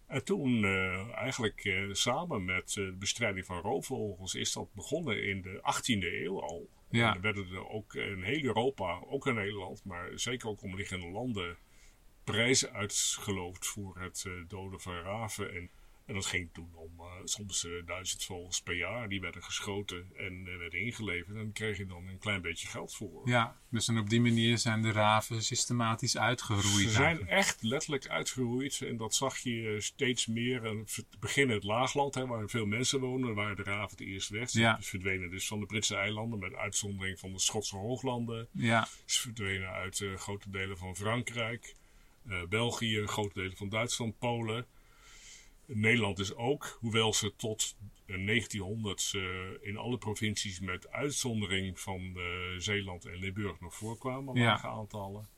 En 0.08 0.24
toen, 0.24 0.64
eh, 0.64 1.14
eigenlijk 1.14 1.64
eh, 1.64 1.92
samen 1.92 2.44
met 2.44 2.68
eh, 2.68 2.84
de 2.84 2.96
bestrijding 2.98 3.46
van 3.46 3.60
roofvogels, 3.60 4.34
is 4.34 4.52
dat 4.52 4.74
begonnen 4.74 5.24
in 5.24 5.42
de 5.42 5.60
18e 5.62 6.22
eeuw 6.24 6.42
al. 6.42 6.68
Ja. 6.90 7.08
En 7.08 7.14
er 7.14 7.20
werden 7.20 7.50
er 7.50 7.68
ook 7.68 7.94
in 7.94 8.22
heel 8.22 8.42
Europa, 8.42 9.00
ook 9.08 9.26
in 9.26 9.34
Nederland, 9.34 9.84
maar 9.84 10.10
zeker 10.14 10.48
ook 10.48 10.62
omliggende 10.62 11.08
landen, 11.08 11.56
prijzen 12.24 12.72
uitgeloofd 12.72 13.66
voor 13.66 13.98
het 14.00 14.28
doden 14.48 14.80
van 14.80 14.94
raven. 14.94 15.54
En, 15.54 15.70
en 16.08 16.14
dat 16.14 16.26
ging 16.26 16.48
toen 16.52 16.70
om 16.74 16.90
eh, 16.98 17.06
soms 17.24 17.64
eh, 17.64 17.72
duizend 17.86 18.24
vogels 18.24 18.60
per 18.60 18.74
jaar. 18.76 19.08
Die 19.08 19.20
werden 19.20 19.42
geschoten 19.42 20.06
en 20.16 20.46
eh, 20.46 20.56
werden 20.56 20.80
ingeleverd. 20.80 21.36
En 21.36 21.42
daar 21.42 21.52
kreeg 21.52 21.76
je 21.76 21.86
dan 21.86 22.06
een 22.06 22.18
klein 22.18 22.40
beetje 22.40 22.66
geld 22.68 22.94
voor. 22.94 23.28
Ja. 23.28 23.56
Dus 23.70 23.88
en 23.88 23.98
op 23.98 24.10
die 24.10 24.20
manier 24.20 24.58
zijn 24.58 24.82
de 24.82 24.92
raven 24.92 25.42
systematisch 25.42 26.16
uitgeroeid. 26.18 26.66
Ze 26.66 26.90
zijn 26.90 27.04
eigenlijk. 27.06 27.30
echt 27.30 27.62
letterlijk 27.62 28.08
uitgeroeid. 28.08 28.80
En 28.82 28.96
dat 28.96 29.14
zag 29.14 29.38
je 29.38 29.76
steeds 29.80 30.26
meer. 30.26 30.64
En 30.64 30.84
te 30.84 31.04
beginnen 31.20 31.54
het 31.56 31.64
laagland, 31.64 32.14
hè, 32.14 32.26
waar 32.26 32.48
veel 32.48 32.66
mensen 32.66 33.00
wonen, 33.00 33.34
waar 33.34 33.56
de 33.56 33.62
raven 33.62 33.96
het 33.98 34.06
eerst 34.06 34.28
weg. 34.28 34.50
Ze 34.50 34.60
Ja. 34.60 34.78
verdwenen 34.80 35.30
dus 35.30 35.46
van 35.46 35.60
de 35.60 35.66
Britse 35.66 35.96
eilanden, 35.96 36.38
met 36.38 36.54
uitzondering 36.54 37.18
van 37.18 37.32
de 37.32 37.40
Schotse 37.40 37.76
hooglanden. 37.76 38.48
Ja. 38.52 38.88
Ze 39.04 39.20
verdwenen 39.20 39.68
uit 39.68 40.04
grote 40.16 40.50
delen 40.50 40.78
van 40.78 40.96
Frankrijk, 40.96 41.74
België, 42.48 43.06
grote 43.06 43.34
delen 43.40 43.56
van 43.56 43.68
Duitsland, 43.68 44.18
Polen. 44.18 44.66
Nederland 45.70 46.18
is 46.18 46.34
ook, 46.34 46.76
hoewel 46.80 47.14
ze 47.14 47.36
tot 47.36 47.76
eh, 48.06 48.26
1900 48.26 49.12
eh, 49.14 49.22
in 49.68 49.76
alle 49.76 49.98
provincies 49.98 50.60
met 50.60 50.90
uitzondering 50.90 51.80
van 51.80 52.12
eh, 52.16 52.22
Zeeland 52.58 53.04
en 53.04 53.16
Limburg 53.16 53.60
nog 53.60 53.74
voorkwamen, 53.74 54.34
Ja. 54.34 54.44
lage 54.44 54.66
aantallen. 54.68 55.28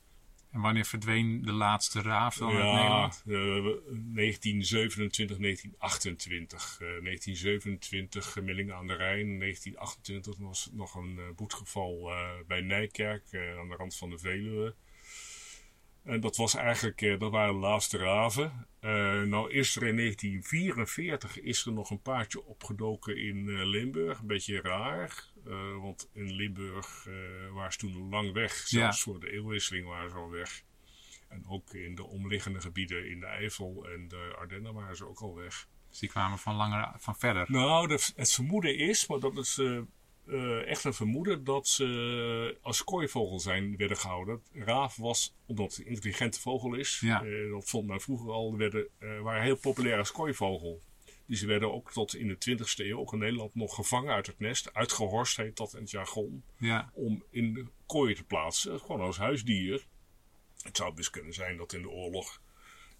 En 0.51 0.61
wanneer 0.61 0.85
verdween 0.85 1.41
de 1.41 1.51
laatste 1.51 2.01
raaf 2.01 2.35
dan 2.37 2.49
uit 2.49 2.63
Nederland? 2.73 3.23
eh, 3.27 3.33
1927, 4.15 5.37
1928. 5.37 6.77
Eh 6.81 6.87
1927 6.87 8.41
Millingen 8.41 8.75
aan 8.75 8.87
de 8.87 8.93
Rijn. 8.95 9.39
1928 9.39 10.37
was 10.37 10.69
nog 10.73 10.95
een 10.95 11.17
eh, 11.17 11.23
boetgeval 11.35 12.11
eh, 12.11 12.29
bij 12.47 12.61
Nijkerk 12.61 13.23
eh, 13.31 13.57
aan 13.59 13.69
de 13.69 13.75
rand 13.75 13.95
van 13.95 14.09
de 14.09 14.17
Veluwe. 14.17 14.75
En 16.03 16.19
dat 16.19 16.35
was 16.35 16.55
eigenlijk, 16.55 17.01
eh, 17.01 17.19
dat 17.19 17.31
waren 17.31 17.53
de 17.53 17.59
laatste 17.59 17.97
raven. 17.97 18.67
Eh, 18.79 19.21
nou 19.21 19.51
is 19.51 19.75
er 19.75 19.83
in 19.87 19.95
1944 19.95 21.39
is 21.41 21.65
er 21.65 21.71
nog 21.73 21.89
een 21.89 22.01
paardje 22.01 22.43
opgedoken 22.45 23.17
in 23.17 23.49
eh, 23.49 23.65
Limburg. 23.65 24.19
Een 24.19 24.27
beetje 24.27 24.61
raar. 24.61 25.29
want 25.81 26.09
in 26.13 26.31
Limburg 26.31 27.07
waren 27.53 27.71
ze 27.71 27.77
toen 27.77 28.09
lang 28.09 28.31
weg. 28.33 28.51
Zelfs 28.53 28.97
Ja. 28.97 29.03
voor 29.11 29.19
de 29.19 29.31
eeuwwisseling 29.31 29.87
waren 29.87 30.09
ze 30.09 30.15
al 30.15 30.29
weg. 30.29 30.63
En 31.29 31.45
ook 31.47 31.73
in 31.73 31.95
de 31.95 32.03
omliggende 32.03 32.61
gebieden 32.61 33.09
in 33.09 33.19
de 33.19 33.25
Eifel 33.25 33.85
en 33.89 34.07
de 34.07 34.35
Ardennen 34.39 34.73
waren 34.73 34.95
ze 34.95 35.07
ook 35.07 35.19
al 35.19 35.35
weg. 35.35 35.67
Dus 35.89 35.99
die 35.99 36.09
kwamen 36.09 36.37
van, 36.39 36.55
langer, 36.55 36.91
van 36.97 37.15
verder. 37.15 37.45
Nou, 37.51 37.87
de- 37.87 38.11
het 38.15 38.33
vermoeden 38.33 38.77
is, 38.77 39.07
maar 39.07 39.19
dat 39.19 39.37
is 39.37 39.61
eh, 40.31 40.67
echt 40.67 40.83
een 40.83 40.93
vermoeden, 40.93 41.43
dat 41.43 41.67
ze 41.67 42.57
als 42.61 42.83
kooivogel 42.83 43.39
zijn 43.39 43.77
werden 43.77 43.97
gehouden. 43.97 44.41
Raaf 44.53 44.95
was, 44.95 45.35
omdat 45.45 45.69
het 45.75 45.79
een 45.85 45.91
intelligente 45.91 46.39
vogel 46.39 46.73
is, 46.73 46.99
Ja. 46.99 47.23
eh, 47.23 47.51
dat 47.51 47.69
vond 47.69 47.87
men 47.87 48.01
vroeger 48.01 48.31
al, 48.31 48.57
werden, 48.57 48.87
eh, 48.97 49.19
waren 49.21 49.43
heel 49.43 49.57
populair 49.57 49.97
als 49.97 50.11
kooivogel. 50.11 50.81
Dus 51.25 51.39
ze 51.39 51.45
werden 51.47 51.73
ook 51.73 51.91
tot 51.91 52.15
in 52.15 52.27
de 52.27 52.37
20e 52.37 52.83
eeuw, 52.85 52.97
ook 52.99 53.13
in 53.13 53.19
Nederland, 53.19 53.55
nog 53.55 53.75
gevangen 53.75 54.13
uit 54.13 54.27
het 54.27 54.39
nest. 54.39 54.73
Uitgehorst 54.73 55.37
heet 55.37 55.57
dat 55.57 55.73
in 55.73 55.81
het 55.81 55.91
jargon. 55.91 56.43
Ja. 56.57 56.91
Om 56.93 57.23
in 57.29 57.53
de 57.53 57.65
kooi 57.85 58.13
te 58.15 58.23
plaatsen, 58.23 58.79
gewoon 58.79 59.01
als 59.01 59.17
huisdier. 59.17 59.85
Het 60.61 60.77
zou 60.77 60.93
best 60.93 61.09
kunnen 61.09 61.33
zijn 61.33 61.57
dat 61.57 61.73
in 61.73 61.81
de 61.81 61.89
oorlog 61.89 62.41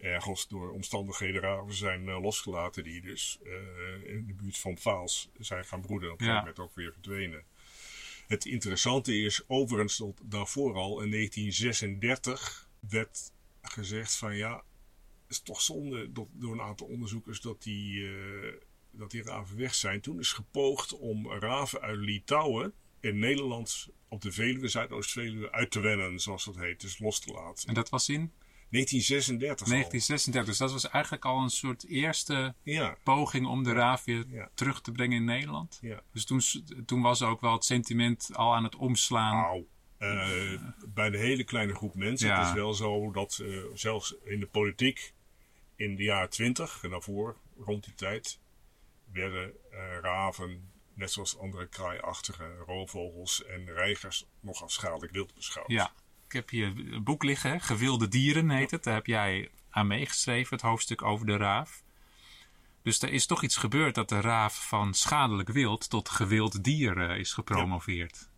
ergens 0.02 0.48
door 0.48 0.72
omstandigheden 0.72 1.42
raven 1.42 1.74
zijn 1.74 2.10
eh, 2.10 2.22
losgelaten. 2.22 2.84
Die 2.84 3.02
dus 3.02 3.40
eh, 3.44 4.14
in 4.14 4.26
de 4.28 4.34
buurt 4.34 4.58
van 4.58 4.78
Vaals 4.78 5.30
zijn 5.40 5.66
gaan 5.66 5.82
broeden. 5.82 6.08
En 6.08 6.14
op 6.14 6.20
een 6.20 6.26
gegeven 6.26 6.48
moment 6.48 6.70
ook 6.70 6.76
weer 6.76 6.92
verdwenen. 6.92 7.44
Het 8.28 8.46
interessante 8.46 9.18
is 9.18 9.42
overigens 9.48 9.98
dat 9.98 10.22
daarvoor 10.24 10.76
al 10.76 11.02
in 11.02 11.12
1936 11.12 12.70
werd 12.80 13.32
gezegd 13.62 14.16
van 14.16 14.36
ja, 14.36 14.56
het 14.56 14.64
is 15.28 15.40
toch 15.40 15.62
zonde 15.62 16.12
dat, 16.12 16.28
door 16.32 16.54
een 16.54 16.62
aantal 16.62 16.88
onderzoekers 16.88 17.42
dat 17.42 17.64
die, 17.64 18.08
eh, 18.08 18.54
dat 18.92 19.12
die 19.12 19.24
raven 19.24 19.58
weg 19.58 19.76
zijn. 19.76 20.02
Toen 20.02 20.20
is 20.20 20.32
gepoogd 20.32 20.98
om 20.98 21.32
raven 21.32 21.82
uit 21.82 21.98
Litouwen 21.98 22.74
in 23.00 23.20
Nederland 23.20 23.88
op 24.08 24.22
de 24.22 24.32
Veluwe, 24.32 24.68
Zuidoost-Veluwe, 24.68 25.52
uit 25.52 25.72
te 25.72 25.80
wennen, 25.80 26.20
zoals 26.20 26.46
dat 26.46 26.56
heet, 26.56 26.82
dus 26.82 27.00
los 27.00 27.20
te 27.20 27.32
laten. 27.32 27.68
En 27.68 27.74
dat 27.74 27.90
was 27.90 28.10
in 28.10 28.32
1936 28.72 29.66
al. 29.68 29.72
1936. 29.74 30.46
Dus 30.46 30.58
dat 30.58 30.72
was 30.72 30.90
eigenlijk 30.90 31.26
al 31.26 31.40
een 31.44 31.50
soort 31.50 31.86
eerste 31.88 32.54
Ja, 32.64 32.98
poging 33.04 33.46
om 33.48 33.64
de 33.64 33.74
raaf 33.74 34.04
weer 34.04 34.26
Ja. 34.30 34.50
terug 34.54 34.82
te 34.82 34.92
brengen 34.92 35.18
in 35.18 35.26
Nederland. 35.26 35.78
ja. 35.82 36.02
Dus 36.12 36.26
toen, 36.26 36.42
toen 36.86 37.02
was 37.02 37.22
ook 37.22 37.42
wel 37.42 37.54
het 37.54 37.66
sentiment 37.66 38.30
al 38.34 38.56
aan 38.56 38.64
het 38.64 38.76
omslaan. 38.76 39.36
Nou, 39.36 39.66
bij 40.88 41.10
de 41.10 41.18
hele 41.18 41.44
kleine 41.44 41.76
groep 41.76 41.96
mensen. 41.96 42.36
Het 42.38 42.48
is 42.48 42.54
wel 42.54 42.74
zo 42.74 43.12
dat 43.12 43.40
eh, 43.44 43.58
zelfs 43.74 44.16
in 44.24 44.40
de 44.40 44.48
politiek 44.48 45.14
in 45.76 45.96
de 45.96 46.04
jaren 46.04 46.30
twintig 46.30 46.80
en 46.84 46.90
daarvoor, 46.90 47.38
rond 47.60 47.84
die 47.84 47.94
tijd, 47.96 48.40
werden 49.12 49.54
eh, 49.72 49.80
raven, 50.02 50.72
net 50.94 51.12
zoals 51.12 51.38
andere 51.40 51.68
kraaiachtige 51.68 52.56
roofvogels 52.66 53.46
en 53.46 53.66
reigers, 53.74 54.26
nog 54.40 54.62
als 54.62 54.74
schadelijk 54.74 55.12
wild 55.12 55.34
beschouwd. 55.34 55.68
Ja, 55.72 55.92
ik 56.32 56.38
heb 56.38 56.50
hier 56.50 56.94
een 56.94 57.04
boek 57.04 57.24
liggen? 57.24 57.62
Gewilde 57.62 58.08
Dieren 58.08 58.50
heet 58.50 58.72
het. 58.72 58.84
Daar 58.84 58.94
heb 58.94 59.06
jij 59.06 59.50
aan 59.70 59.88
meegeschreven, 59.88 60.56
het 60.56 60.66
hoofdstuk 60.66 61.02
over 61.02 61.26
de 61.26 61.38
raaf. 61.38 61.84
Dus 62.82 63.02
er 63.02 63.14
is 63.14 63.26
toch 63.26 63.44
iets 63.44 63.58
gebeurd 63.58 63.96
dat 63.96 64.10
de 64.10 64.22
raaf 64.22 64.68
van 64.68 64.94
schadelijk 64.94 65.50
wild 65.50 65.90
tot 65.90 66.10
gewild 66.10 66.64
dier 66.64 66.98
eh, 66.98 67.18
is 67.18 67.34
gepromoveerd. 67.34 68.30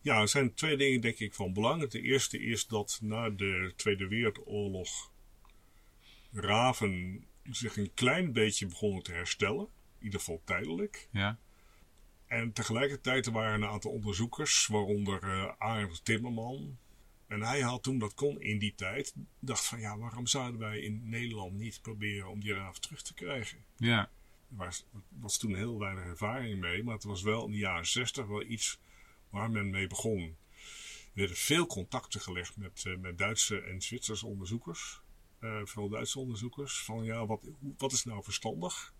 Ja, 0.00 0.20
er 0.20 0.28
zijn 0.28 0.54
twee 0.54 0.76
dingen 0.76 1.00
denk 1.00 1.18
ik 1.18 1.34
van 1.34 1.52
belang. 1.52 1.88
De 1.88 2.00
eerste 2.00 2.42
is 2.42 2.66
dat 2.66 2.98
na 3.02 3.30
de 3.30 3.72
Tweede 3.76 4.08
Wereldoorlog 4.08 5.10
raven 6.32 7.24
zich 7.42 7.76
een 7.76 7.94
klein 7.94 8.32
beetje 8.32 8.66
begonnen 8.66 9.02
te 9.02 9.12
herstellen. 9.12 9.68
In 9.98 10.04
ieder 10.04 10.18
geval 10.18 10.42
tijdelijk. 10.44 11.08
Ja, 11.10 11.38
En 12.26 12.52
tegelijkertijd 12.52 13.26
waren 13.26 13.48
er 13.52 13.62
een 13.62 13.72
aantal 13.72 13.90
onderzoekers, 13.90 14.66
waaronder 14.66 15.54
Arend 15.58 16.04
Timmerman. 16.04 16.78
En 17.34 17.42
hij 17.42 17.60
had 17.60 17.82
toen 17.82 17.98
dat 17.98 18.14
kon 18.14 18.40
in 18.40 18.58
die 18.58 18.74
tijd, 18.74 19.14
dacht 19.38 19.64
van 19.64 19.80
ja, 19.80 19.98
waarom 19.98 20.26
zouden 20.26 20.60
wij 20.60 20.78
in 20.78 21.08
Nederland 21.08 21.52
niet 21.54 21.78
proberen 21.82 22.28
om 22.28 22.40
die 22.40 22.54
raaf 22.54 22.78
terug 22.78 23.02
te 23.02 23.14
krijgen? 23.14 23.64
ja, 23.76 24.00
Er 24.00 24.56
was, 24.56 24.86
was 25.08 25.38
toen 25.38 25.54
heel 25.54 25.78
weinig 25.78 26.04
ervaring 26.04 26.60
mee, 26.60 26.82
maar 26.82 26.94
het 26.94 27.04
was 27.04 27.22
wel 27.22 27.44
in 27.44 27.50
de 27.50 27.58
jaren 27.58 27.86
zestig 27.86 28.26
wel 28.26 28.42
iets 28.42 28.78
waar 29.30 29.50
men 29.50 29.70
mee 29.70 29.86
begon. 29.86 30.20
Er 30.20 30.36
werden 31.12 31.36
veel 31.36 31.66
contacten 31.66 32.20
gelegd 32.20 32.56
met, 32.56 32.82
eh, 32.86 32.96
met 32.96 33.18
Duitse 33.18 33.60
en 33.60 33.82
Zwitserse 33.82 34.26
onderzoekers. 34.26 35.00
Eh 35.38 35.60
veel 35.64 35.88
Duitse 35.88 36.18
onderzoekers. 36.18 36.82
Van 36.82 37.04
ja, 37.04 37.26
wat, 37.26 37.40
wat 37.78 37.92
is 37.92 38.04
nou 38.04 38.22
verstandig? 38.22 38.93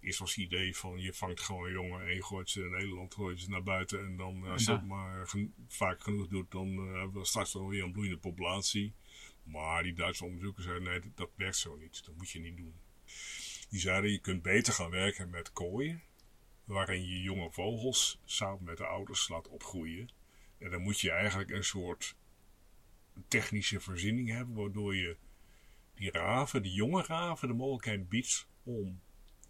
Was 0.00 0.18
het 0.18 0.36
idee 0.36 0.76
van 0.76 0.98
je 1.00 1.12
vangt 1.14 1.40
gewoon 1.40 1.66
een 1.66 1.72
jongen 1.72 2.06
en 2.06 2.14
je 2.14 2.24
gooit 2.24 2.50
ze 2.50 2.60
in 2.60 2.70
Nederland, 2.70 3.14
gooit 3.14 3.40
ze 3.40 3.50
naar 3.50 3.62
buiten. 3.62 4.04
En 4.04 4.16
dan 4.16 4.44
als 4.44 4.64
je 4.64 4.70
Ja. 4.70 4.76
dat 4.78 4.86
maar 4.86 5.28
gen- 5.28 5.54
vaak 5.68 6.02
genoeg 6.02 6.28
doet, 6.28 6.50
dan 6.50 6.68
eh, 6.78 6.84
hebben 6.92 7.20
we 7.20 7.24
straks 7.24 7.52
wel 7.52 7.68
weer 7.68 7.82
een 7.82 7.92
bloeiende 7.92 8.18
populatie. 8.18 8.94
Maar 9.42 9.82
die 9.82 9.92
Duitse 9.94 10.24
onderzoekers 10.24 10.64
zeiden 10.66 10.88
nee, 10.88 11.00
dat, 11.00 11.16
dat 11.16 11.30
werkt 11.36 11.56
zo 11.56 11.76
niet. 11.76 12.04
Dat 12.04 12.14
moet 12.16 12.30
je 12.30 12.40
niet 12.40 12.56
doen. 12.56 12.74
Die 13.70 13.80
zeiden 13.80 14.10
je 14.10 14.18
kunt 14.18 14.42
beter 14.42 14.72
gaan 14.72 14.90
werken 14.90 15.30
met 15.30 15.52
kooien. 15.52 16.02
Waarin 16.64 17.06
je 17.06 17.22
jonge 17.22 17.50
vogels 17.50 18.20
samen 18.24 18.64
met 18.64 18.76
de 18.76 18.86
ouders 18.86 19.28
laat 19.28 19.48
opgroeien. 19.48 20.10
En 20.58 20.70
dan 20.70 20.82
moet 20.82 21.00
je 21.00 21.10
eigenlijk 21.10 21.50
een 21.50 21.64
soort 21.64 22.16
technische 23.28 23.80
voorziening 23.80 24.28
hebben. 24.28 24.54
Waardoor 24.54 24.96
je 24.96 25.16
die 25.94 26.10
raven, 26.10 26.62
die 26.62 26.72
jonge 26.72 27.02
raven, 27.02 27.48
de 27.48 27.54
mogelijkheid 27.54 28.08
biedt 28.08 28.48
om 28.62 29.00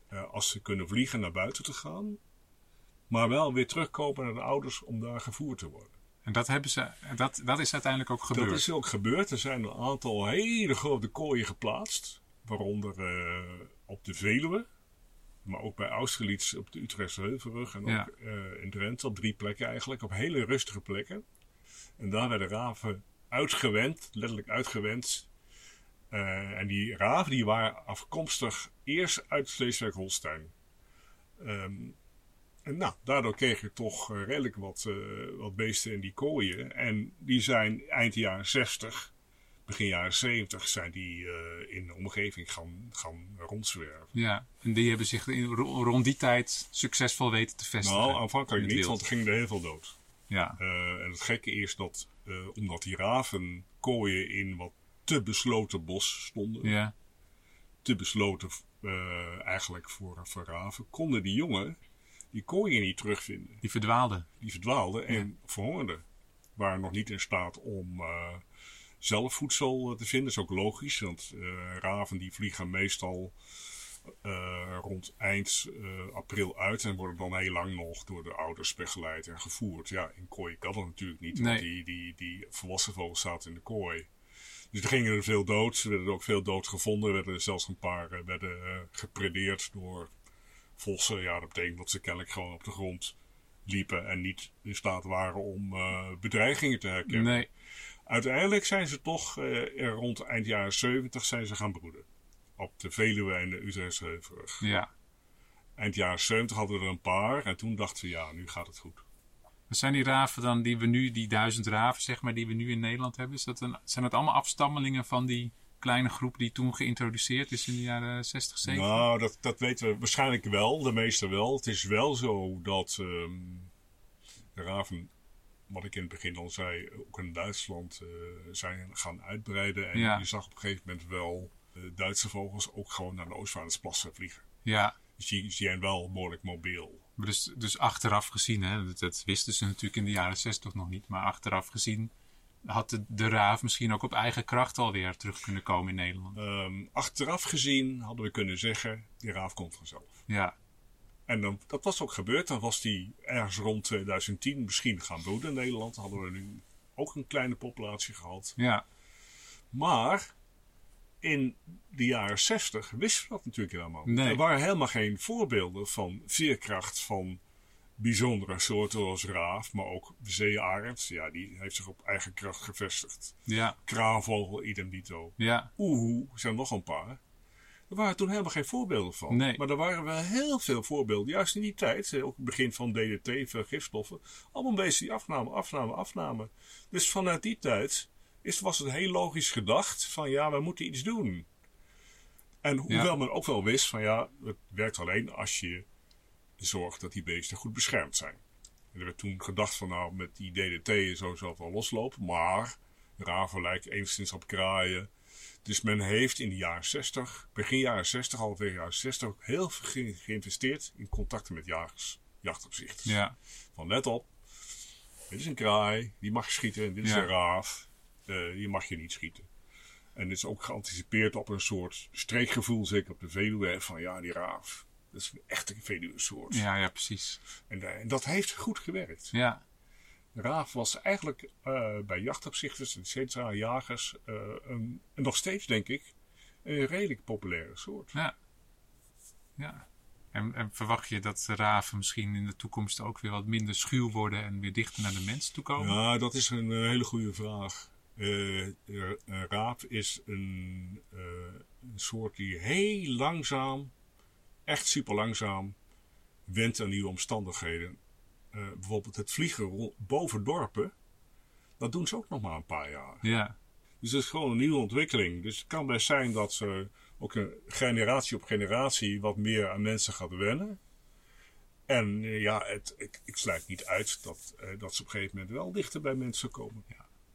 eh, 0.08 0.30
als 0.30 0.50
ze 0.50 0.60
kunnen 0.60 0.88
vliegen 0.88 1.20
naar 1.20 1.32
buiten 1.32 1.64
te 1.64 1.72
gaan. 1.72 2.16
Maar 3.06 3.28
wel 3.28 3.52
weer 3.52 3.66
terugkomen 3.66 4.24
naar 4.24 4.34
de 4.34 4.40
ouders 4.40 4.82
om 4.82 5.00
daar 5.00 5.20
gevoerd 5.20 5.58
te 5.58 5.68
worden. 5.68 5.88
en 6.22 6.32
dat, 6.32 6.46
hebben 6.46 6.70
ze, 6.70 6.90
dat, 7.16 7.40
dat 7.44 7.58
is 7.58 7.72
uiteindelijk 7.72 8.10
ook 8.12 8.22
gebeurd. 8.22 8.48
Dat 8.48 8.58
is 8.58 8.70
ook 8.70 8.86
gebeurd. 8.86 9.30
Er 9.30 9.38
zijn 9.38 9.64
een 9.64 9.72
aantal 9.72 10.26
hele 10.26 10.74
grote 10.74 11.08
kooien 11.08 11.46
geplaatst. 11.46 12.22
Waaronder 12.44 12.98
eh, 13.06 13.66
op 13.84 14.04
de 14.04 14.14
Veluwe. 14.14 14.66
Maar 15.42 15.60
ook 15.60 15.76
bij 15.76 15.88
Austerlitz 15.88 16.54
op 16.54 16.72
de 16.72 16.80
Utrechtse 16.80 17.20
Heuvelrug. 17.20 17.74
En 17.74 17.86
Ja. 17.86 18.00
ook 18.00 18.16
eh, 18.16 18.62
in 18.62 18.70
Drenthe 18.70 19.06
op 19.06 19.14
drie 19.16 19.34
plekken 19.34 19.66
eigenlijk. 19.66 20.02
Op 20.02 20.10
hele 20.10 20.44
rustige 20.44 20.80
plekken. 20.80 21.24
En 21.96 22.10
daar 22.10 22.28
werden 22.28 22.48
raven 22.48 23.04
uitgewend. 23.28 24.08
Letterlijk 24.12 24.48
uitgewend. 24.48 25.27
Eh, 26.08 26.58
en 26.58 26.66
die 26.66 26.96
raven 26.96 27.30
die 27.30 27.44
waren 27.44 27.86
afkomstig 27.86 28.70
eerst 28.84 29.24
uit 29.28 29.48
Sleeswijk-Holstein. 29.48 30.50
Ehm, 31.38 31.72
en 32.62 32.76
nou, 32.76 32.94
daardoor 33.04 33.34
kreeg 33.36 33.60
je 33.60 33.72
toch 33.72 34.12
eh, 34.12 34.24
redelijk 34.26 34.56
wat, 34.56 34.84
eh, 34.88 34.94
wat 35.38 35.56
beesten 35.56 35.92
in 35.92 36.00
die 36.00 36.12
kooien. 36.12 36.74
En 36.76 37.12
die 37.18 37.40
zijn 37.40 37.82
eind 37.88 38.14
jaren 38.14 38.46
60, 38.46 39.12
begin 39.66 39.86
jaren 39.86 40.14
70, 40.14 40.68
zijn 40.68 40.90
die 40.90 41.26
in 41.68 41.86
de 41.86 41.94
omgeving 41.94 42.52
gaan, 42.52 42.88
gaan 42.92 43.28
rondzwerven. 43.36 44.06
Ja, 44.12 44.46
en 44.62 44.72
die 44.72 44.88
hebben 44.88 45.06
zich 45.06 45.26
in, 45.26 45.44
ro- 45.44 45.82
rond 45.84 46.04
die 46.04 46.16
tijd 46.16 46.68
succesvol 46.70 47.30
weten 47.30 47.56
te 47.56 47.64
vestigen. 47.64 48.00
Nou, 48.00 48.20
aanvankelijk 48.20 48.64
niet, 48.66 48.74
wild. 48.74 48.86
want 48.86 49.00
er 49.00 49.06
gingen 49.06 49.26
er 49.26 49.32
heel 49.34 49.46
veel 49.46 49.60
dood. 49.60 49.98
Ja, 50.26 50.56
en 50.58 51.10
het 51.10 51.20
gekke 51.20 51.50
is 51.50 51.76
dat, 51.76 52.08
omdat 52.54 52.82
die 52.82 52.96
raven 52.96 53.64
kooien 53.80 54.30
in 54.30 54.56
wat 54.56 54.72
te 55.08 55.22
besloten 55.22 55.84
bos 55.84 56.24
stonden, 56.24 56.70
ja, 56.70 56.94
te 57.82 57.96
besloten 57.96 58.48
eh, 58.80 59.46
eigenlijk 59.46 59.90
voor, 59.90 60.20
voor 60.22 60.44
raven, 60.44 60.90
konden 60.90 61.22
die 61.22 61.34
jongen 61.34 61.78
die 62.30 62.42
kooien 62.42 62.82
niet 62.82 62.96
terugvinden. 62.96 63.56
die 63.60 63.70
verdwaalden. 63.70 64.26
die 64.38 64.50
verdwaalden 64.50 65.06
en 65.06 65.38
verhongerden. 65.46 66.04
Waren 66.54 66.80
nog 66.80 66.90
niet 66.90 67.10
in 67.10 67.20
staat 67.20 67.60
om 67.60 68.00
eh, 68.00 68.36
zelf 68.98 69.34
voedsel 69.34 69.94
te 69.96 70.04
vinden. 70.04 70.34
Dat 70.34 70.44
is 70.44 70.50
ook 70.50 70.58
logisch, 70.58 71.00
want 71.00 71.32
eh, 71.34 71.76
raven 71.78 72.18
die 72.18 72.32
vliegen 72.32 72.70
meestal 72.70 73.32
eh, 74.22 74.78
rond 74.82 75.14
eind 75.16 75.66
eh, 75.82 76.14
april 76.14 76.58
uit 76.58 76.84
en 76.84 76.96
worden 76.96 77.16
dan 77.16 77.36
heel 77.36 77.52
lang 77.52 77.74
nog 77.74 78.04
door 78.04 78.22
de 78.22 78.34
ouders 78.34 78.74
begeleid 78.74 79.26
en 79.26 79.40
gevoerd. 79.40 79.88
Ja, 79.88 80.10
in 80.16 80.28
kooi 80.28 80.56
kan 80.56 80.72
dat 80.72 80.84
natuurlijk 80.84 81.20
niet, 81.20 81.40
want 81.40 81.58
die, 81.58 81.84
die, 81.84 82.14
die 82.14 82.46
volwassen 82.50 82.92
vogels 82.92 83.20
zaten 83.20 83.48
in 83.48 83.54
de 83.54 83.62
kooi. 83.62 84.06
Dus 84.70 84.82
er 84.82 84.88
gingen 84.88 85.12
er 85.12 85.22
veel 85.22 85.44
dood. 85.44 85.82
Er 85.82 85.90
werden 85.90 86.06
er 86.06 86.12
ook 86.12 86.22
veel 86.22 86.42
dood 86.42 86.68
gevonden. 86.68 87.08
Er 87.08 87.14
werden 87.14 87.34
er 87.34 87.40
zelfs 87.40 87.68
een 87.68 87.78
paar 87.78 88.12
eh, 88.12 88.20
werden, 88.24 88.64
eh, 88.64 88.80
gepredeerd 88.90 89.72
door 89.72 90.10
vossen. 90.76 91.20
Ja, 91.20 91.40
dat 91.40 91.48
betekent 91.48 91.78
dat 91.78 91.90
ze 91.90 92.00
kennelijk 92.00 92.30
gewoon 92.30 92.52
op 92.52 92.64
de 92.64 92.70
grond 92.70 93.16
liepen 93.64 94.08
en 94.08 94.20
niet 94.20 94.52
in 94.62 94.74
staat 94.74 95.04
waren 95.04 95.42
om 95.42 95.72
eh, 95.72 96.16
bedreigingen 96.20 96.78
te 96.78 96.88
herkennen. 96.88 97.32
Nee, 97.32 97.48
Uiteindelijk 98.04 98.64
zijn 98.64 98.88
ze 98.88 99.00
toch 99.00 99.38
er 99.38 99.90
rond 99.90 100.20
eind 100.20 100.46
jaren 100.46 100.72
70 100.72 101.24
zijn 101.24 101.46
ze 101.46 101.54
gaan 101.54 101.72
broeden. 101.72 102.04
Op 102.56 102.80
de 102.80 102.90
Veluwe 102.90 103.34
en 103.34 103.50
de 103.50 103.66
Utrechtse 103.66 104.04
Heuvelrug. 104.04 104.60
ja. 104.60 104.96
Eind 105.74 105.94
jaren 105.94 106.20
70 106.20 106.56
hadden 106.56 106.78
we 106.78 106.84
er 106.84 106.90
een 106.90 107.00
paar 107.00 107.44
en 107.44 107.56
toen 107.56 107.74
dachten 107.76 108.04
we 108.04 108.10
ja, 108.10 108.32
nu 108.32 108.48
gaat 108.48 108.66
het 108.66 108.78
goed. 108.78 109.02
Wat 109.68 109.78
zijn 109.78 109.92
die 109.92 110.02
raven 110.02 110.42
dan 110.42 110.62
die 110.62 110.78
we 110.78 110.86
nu, 110.86 111.10
die 111.10 111.28
duizend 111.28 111.66
raven 111.66 112.02
zeg 112.02 112.22
maar, 112.22 112.34
die 112.34 112.46
we 112.46 112.52
nu 112.54 112.70
in 112.70 112.80
Nederland 112.80 113.16
hebben? 113.16 113.36
Is 113.36 113.44
dat 113.44 113.60
een, 113.60 113.76
zijn 113.84 114.04
dat 114.04 114.14
allemaal 114.14 114.34
afstammelingen 114.34 115.04
van 115.04 115.26
die 115.26 115.52
kleine 115.78 116.08
groep 116.08 116.38
die 116.38 116.52
toen 116.52 116.74
geïntroduceerd 116.74 117.52
is 117.52 117.68
in 117.68 117.74
de 117.74 117.80
jaren 117.82 118.24
60, 118.24 118.58
70? 118.58 118.86
Nou, 118.88 119.18
dat, 119.18 119.38
dat 119.40 119.58
weten 119.60 119.88
we 119.88 119.98
waarschijnlijk 119.98 120.44
wel, 120.44 120.82
de 120.82 120.92
meeste 120.92 121.28
wel. 121.28 121.56
Het 121.56 121.66
is 121.66 121.84
wel 121.84 122.14
zo 122.14 122.60
dat 122.62 122.96
ehm, 123.00 123.30
de 124.54 124.62
raven, 124.62 125.10
wat 125.66 125.84
ik 125.84 125.94
in 125.94 126.00
het 126.00 126.10
begin 126.10 126.36
al 126.36 126.50
zei, 126.50 126.88
ook 127.08 127.18
in 127.18 127.32
Duitsland 127.32 128.00
eh, 128.02 128.08
zijn 128.52 128.90
gaan 128.92 129.22
uitbreiden. 129.22 129.92
En 129.92 129.98
Ja. 129.98 130.18
je 130.18 130.24
zag 130.24 130.44
op 130.46 130.52
een 130.52 130.58
gegeven 130.58 130.82
moment 130.86 131.06
wel 131.06 131.50
eh, 131.72 131.82
Duitse 131.94 132.28
vogels 132.28 132.72
ook 132.72 132.92
gewoon 132.92 133.14
naar 133.14 133.28
de 133.28 133.34
Oostvaardersplassen 133.34 134.14
vliegen. 134.14 134.42
Ja, 134.62 134.96
Dus 135.16 135.26
die, 135.28 135.42
die 135.42 135.50
zijn 135.50 135.80
wel 135.80 136.10
behoorlijk 136.12 136.42
mobiel. 136.42 137.00
Maar 137.18 137.26
dus, 137.26 137.52
dus 137.56 137.78
achteraf 137.78 138.26
gezien, 138.26 138.62
hè, 138.62 138.84
dat, 138.84 138.98
dat 138.98 139.22
wisten 139.24 139.52
ze 139.52 139.64
natuurlijk 139.64 139.96
in 139.96 140.04
de 140.04 140.10
jaren 140.10 140.36
60 140.36 140.74
nog 140.74 140.88
niet, 140.88 141.08
maar 141.08 141.24
achteraf 141.24 141.66
gezien 141.66 142.10
had 142.66 142.90
de, 142.90 143.04
de 143.08 143.28
raaf 143.28 143.62
misschien 143.62 143.92
ook 143.92 144.02
op 144.02 144.12
eigen 144.12 144.44
kracht 144.44 144.78
alweer 144.78 145.16
terug 145.16 145.40
kunnen 145.40 145.62
komen 145.62 145.88
in 145.88 145.94
Nederland. 145.94 146.36
Ehm, 146.38 146.84
achteraf 146.92 147.42
gezien 147.42 148.00
hadden 148.00 148.24
we 148.24 148.30
kunnen 148.30 148.58
zeggen, 148.58 149.04
die 149.16 149.32
raaf 149.32 149.54
komt 149.54 149.76
vanzelf. 149.76 150.22
Ja, 150.26 150.56
En 151.24 151.40
dan, 151.40 151.60
dat 151.66 151.84
was 151.84 152.02
ook 152.02 152.12
gebeurd. 152.12 152.46
Dan 152.46 152.60
was 152.60 152.80
die 152.80 153.14
ergens 153.20 153.56
rond 153.56 153.84
2010 153.84 154.64
misschien 154.64 155.00
gaan 155.00 155.22
broeden 155.22 155.48
in 155.48 155.54
Nederland. 155.54 155.94
Dan 155.94 156.04
hadden 156.04 156.22
we 156.22 156.30
nu 156.30 156.62
ook 156.94 157.14
een 157.14 157.26
kleine 157.26 157.54
populatie 157.54 158.14
gehad. 158.14 158.52
ja, 158.56 158.86
Maar 159.70 160.34
in 161.20 161.56
de 161.90 162.04
jaren 162.04 162.38
60 162.38 162.90
wisten 162.90 163.22
we 163.22 163.28
dat 163.28 163.44
natuurlijk 163.44 163.76
helemaal 163.76 164.04
niet. 164.04 164.14
Nee. 164.14 164.28
Er 164.28 164.36
waren 164.36 164.60
helemaal 164.60 164.86
geen 164.86 165.18
voorbeelden 165.18 165.86
van 165.86 166.22
veerkracht 166.26 167.00
van 167.00 167.38
bijzondere 167.94 168.58
soorten 168.58 168.98
zoals 168.98 169.24
raaf, 169.24 169.72
maar 169.72 169.86
ook 169.86 170.14
zeearend. 170.22 171.06
Ja, 171.06 171.30
die 171.30 171.56
heeft 171.58 171.76
zich 171.76 171.86
op 171.86 172.02
eigen 172.04 172.34
kracht 172.34 172.60
gevestigd. 172.60 173.34
Ja, 173.42 173.76
Kraanvogel, 173.84 174.64
idem 174.64 174.90
dito. 174.90 175.32
ja, 175.36 175.72
Oehoe, 175.78 176.26
zijn 176.34 176.54
nog 176.54 176.70
een 176.70 176.82
paar. 176.82 177.20
Er 177.88 177.96
waren 177.96 178.16
toen 178.16 178.28
helemaal 178.28 178.50
geen 178.50 178.64
voorbeelden 178.64 179.12
van. 179.12 179.36
Nee. 179.36 179.58
Maar 179.58 179.70
er 179.70 179.76
waren 179.76 180.04
wel 180.04 180.22
heel 180.22 180.58
veel 180.58 180.82
voorbeelden. 180.82 181.32
Juist 181.32 181.56
in 181.56 181.62
die 181.62 181.74
tijd, 181.74 182.12
eh, 182.12 182.26
ook 182.26 182.36
het 182.36 182.44
begin 182.44 182.72
van 182.72 182.92
DDT, 182.92 183.50
veel 183.50 183.64
gifstoffen. 183.64 184.20
Allemaal 184.52 184.74
beesten 184.74 185.06
die 185.06 185.14
afnamen, 185.14 185.52
afnamen, 185.52 185.94
afnamen. 185.94 186.50
Dus 186.90 187.10
vanuit 187.10 187.42
die 187.42 187.58
tijd 187.58 188.08
is, 188.42 188.60
was 188.60 188.78
het 188.78 188.90
heel 188.90 189.10
logisch 189.10 189.50
gedacht 189.50 190.04
van 190.04 190.30
ja, 190.30 190.50
we 190.50 190.60
moeten 190.60 190.86
iets 190.86 191.02
doen. 191.02 191.46
En 192.60 192.76
hoewel 192.76 193.04
Ja. 193.04 193.16
men 193.16 193.30
ook 193.30 193.46
wel 193.46 193.64
wist 193.64 193.86
van 193.88 194.00
ja, 194.02 194.28
het 194.44 194.56
werkt 194.68 194.98
alleen 194.98 195.30
als 195.32 195.60
je 195.60 195.84
zorgt 196.56 197.00
dat 197.00 197.12
die 197.12 197.22
beesten 197.22 197.56
goed 197.56 197.72
beschermd 197.72 198.16
zijn. 198.16 198.34
En 198.92 198.98
er 198.98 199.04
werd 199.04 199.18
toen 199.18 199.42
gedacht 199.42 199.74
van 199.76 199.88
nou, 199.88 200.14
met 200.14 200.36
die 200.36 200.52
DDT 200.52 200.88
en 200.88 201.16
zo 201.16 201.34
zal 201.34 201.48
het 201.48 201.58
wel 201.58 201.70
loslopen. 201.70 202.24
Maar 202.24 202.78
raven 203.16 203.60
lijken 203.62 203.92
enigszins 203.92 204.32
op 204.32 204.46
kraaien. 204.46 205.10
Dus 205.62 205.80
men 205.80 206.00
heeft 206.00 206.38
in 206.38 206.48
de 206.48 206.56
jaren 206.56 206.84
60, 206.84 207.48
begin 207.52 207.78
jaren 207.78 208.06
60, 208.06 208.38
halverwege 208.38 208.76
jaren 208.76 208.94
60, 208.94 209.28
ook 209.28 209.44
heel 209.44 209.70
veel 209.70 209.88
ge- 209.88 210.14
geïnvesteerd 210.14 210.92
in 210.96 211.08
contacten 211.08 211.54
met 211.54 211.66
jagers, 211.66 212.20
jachtopzichters. 212.40 213.04
ja, 213.04 213.38
Van 213.74 213.86
let 213.88 214.06
op, 214.06 214.26
dit 215.28 215.40
is 215.40 215.46
een 215.46 215.54
kraai, 215.54 216.12
die 216.20 216.32
mag 216.32 216.50
schieten, 216.50 216.84
en 216.84 216.94
dit 216.94 217.04
is 217.04 217.12
een 217.12 217.26
raaf, 217.26 217.87
eh, 218.28 218.52
die 218.52 218.68
mag 218.68 218.84
je 218.84 218.96
niet 218.96 219.12
schieten. 219.12 219.44
En 220.12 220.22
het 220.22 220.32
is 220.32 220.44
ook 220.44 220.62
geanticipeerd 220.62 221.36
op 221.36 221.48
een 221.48 221.60
soort 221.60 222.08
streekgevoel, 222.12 222.86
zeker 222.86 223.10
op 223.12 223.20
de 223.20 223.28
Veluwe, 223.28 223.80
van 223.80 224.00
ja, 224.00 224.20
die 224.20 224.32
raaf. 224.32 224.86
Dat 225.10 225.20
is 225.20 225.30
een 225.32 225.42
echte 225.46 225.74
Veluwe-soort. 225.80 226.54
ja, 226.54 226.76
ja, 226.76 226.88
precies. 226.88 227.40
En, 227.66 227.82
eh, 227.82 228.00
en 228.00 228.08
dat 228.08 228.24
heeft 228.24 228.54
goed 228.54 228.78
gewerkt. 228.78 229.28
Ja, 229.32 229.66
De 230.32 230.40
raaf 230.42 230.72
was 230.72 231.00
eigenlijk 231.00 231.50
eh, 231.62 231.98
bij 231.98 232.20
jachtopzichters 232.20 232.96
en 232.96 233.04
centra 233.04 233.52
jagers 233.52 234.14
eh, 234.24 234.34
een, 234.62 235.02
en 235.14 235.22
nog 235.22 235.36
steeds 235.36 235.66
denk 235.66 235.88
ik 235.88 236.14
een 236.62 236.84
redelijk 236.86 237.24
populaire 237.24 237.76
soort. 237.76 238.10
ja. 238.10 238.36
ja. 239.54 239.88
En, 240.30 240.54
en 240.54 240.70
verwacht 240.72 241.08
je 241.08 241.20
dat 241.20 241.44
de 241.46 241.54
raven 241.54 241.96
misschien 241.96 242.34
in 242.34 242.46
de 242.46 242.56
toekomst 242.56 243.00
ook 243.00 243.20
weer 243.20 243.30
wat 243.30 243.46
minder 243.46 243.74
schuw 243.74 244.10
worden 244.10 244.44
en 244.44 244.60
weer 244.60 244.72
dichter 244.72 245.02
naar 245.02 245.12
de 245.12 245.20
mens 245.20 245.50
toe 245.50 245.64
komen? 245.64 245.94
Ja, 245.94 246.18
dat 246.18 246.34
is 246.34 246.50
een 246.50 246.72
eh, 246.72 246.78
hele 246.78 247.04
goede 247.04 247.34
vraag. 247.34 247.90
Eh, 248.18 248.66
eh, 248.66 248.72
een 249.24 249.46
raaf 249.48 249.84
is 249.84 250.20
een, 250.26 251.02
eh, 251.10 251.18
een 251.82 251.98
soort 251.98 252.36
die 252.36 252.58
heel 252.58 253.12
langzaam, 253.12 253.92
echt 254.64 254.86
super 254.86 255.14
langzaam, 255.14 255.74
went 256.44 256.80
aan 256.80 256.88
nieuwe 256.88 257.08
omstandigheden. 257.08 257.98
Bijvoorbeeld 258.50 259.16
het 259.16 259.30
vliegen 259.30 259.92
boven 259.96 260.44
dorpen, 260.44 260.92
dat 261.76 261.92
doen 261.92 262.06
ze 262.06 262.16
ook 262.16 262.28
nog 262.28 262.40
maar 262.40 262.56
een 262.56 262.64
paar 262.64 262.90
jaar. 262.90 263.18
Ja, 263.22 263.56
Dus 264.00 264.12
het 264.12 264.22
is 264.22 264.28
gewoon 264.28 264.50
een 264.50 264.56
nieuwe 264.56 264.76
ontwikkeling. 264.76 265.42
Dus 265.42 265.58
het 265.58 265.66
kan 265.66 265.86
best 265.86 266.06
zijn 266.06 266.32
dat 266.32 266.52
ze 266.52 266.88
ook 267.18 267.34
een 267.34 267.52
generatie 267.66 268.36
op 268.36 268.42
generatie 268.42 269.20
wat 269.20 269.36
meer 269.36 269.70
aan 269.70 269.82
mensen 269.82 270.12
gaat 270.12 270.30
wennen. 270.30 270.78
En 271.86 272.20
ja, 272.20 272.62
het, 272.64 272.94
ik, 272.96 273.20
ik 273.24 273.36
sluit 273.36 273.66
niet 273.66 273.84
uit 273.84 274.22
dat, 274.22 274.54
dat 274.78 274.94
ze 274.94 275.00
op 275.00 275.06
een 275.06 275.12
gegeven 275.12 275.38
moment 275.38 275.56
wel 275.56 275.72
dichter 275.72 276.00
bij 276.00 276.14
mensen 276.14 276.50
komen. 276.50 276.84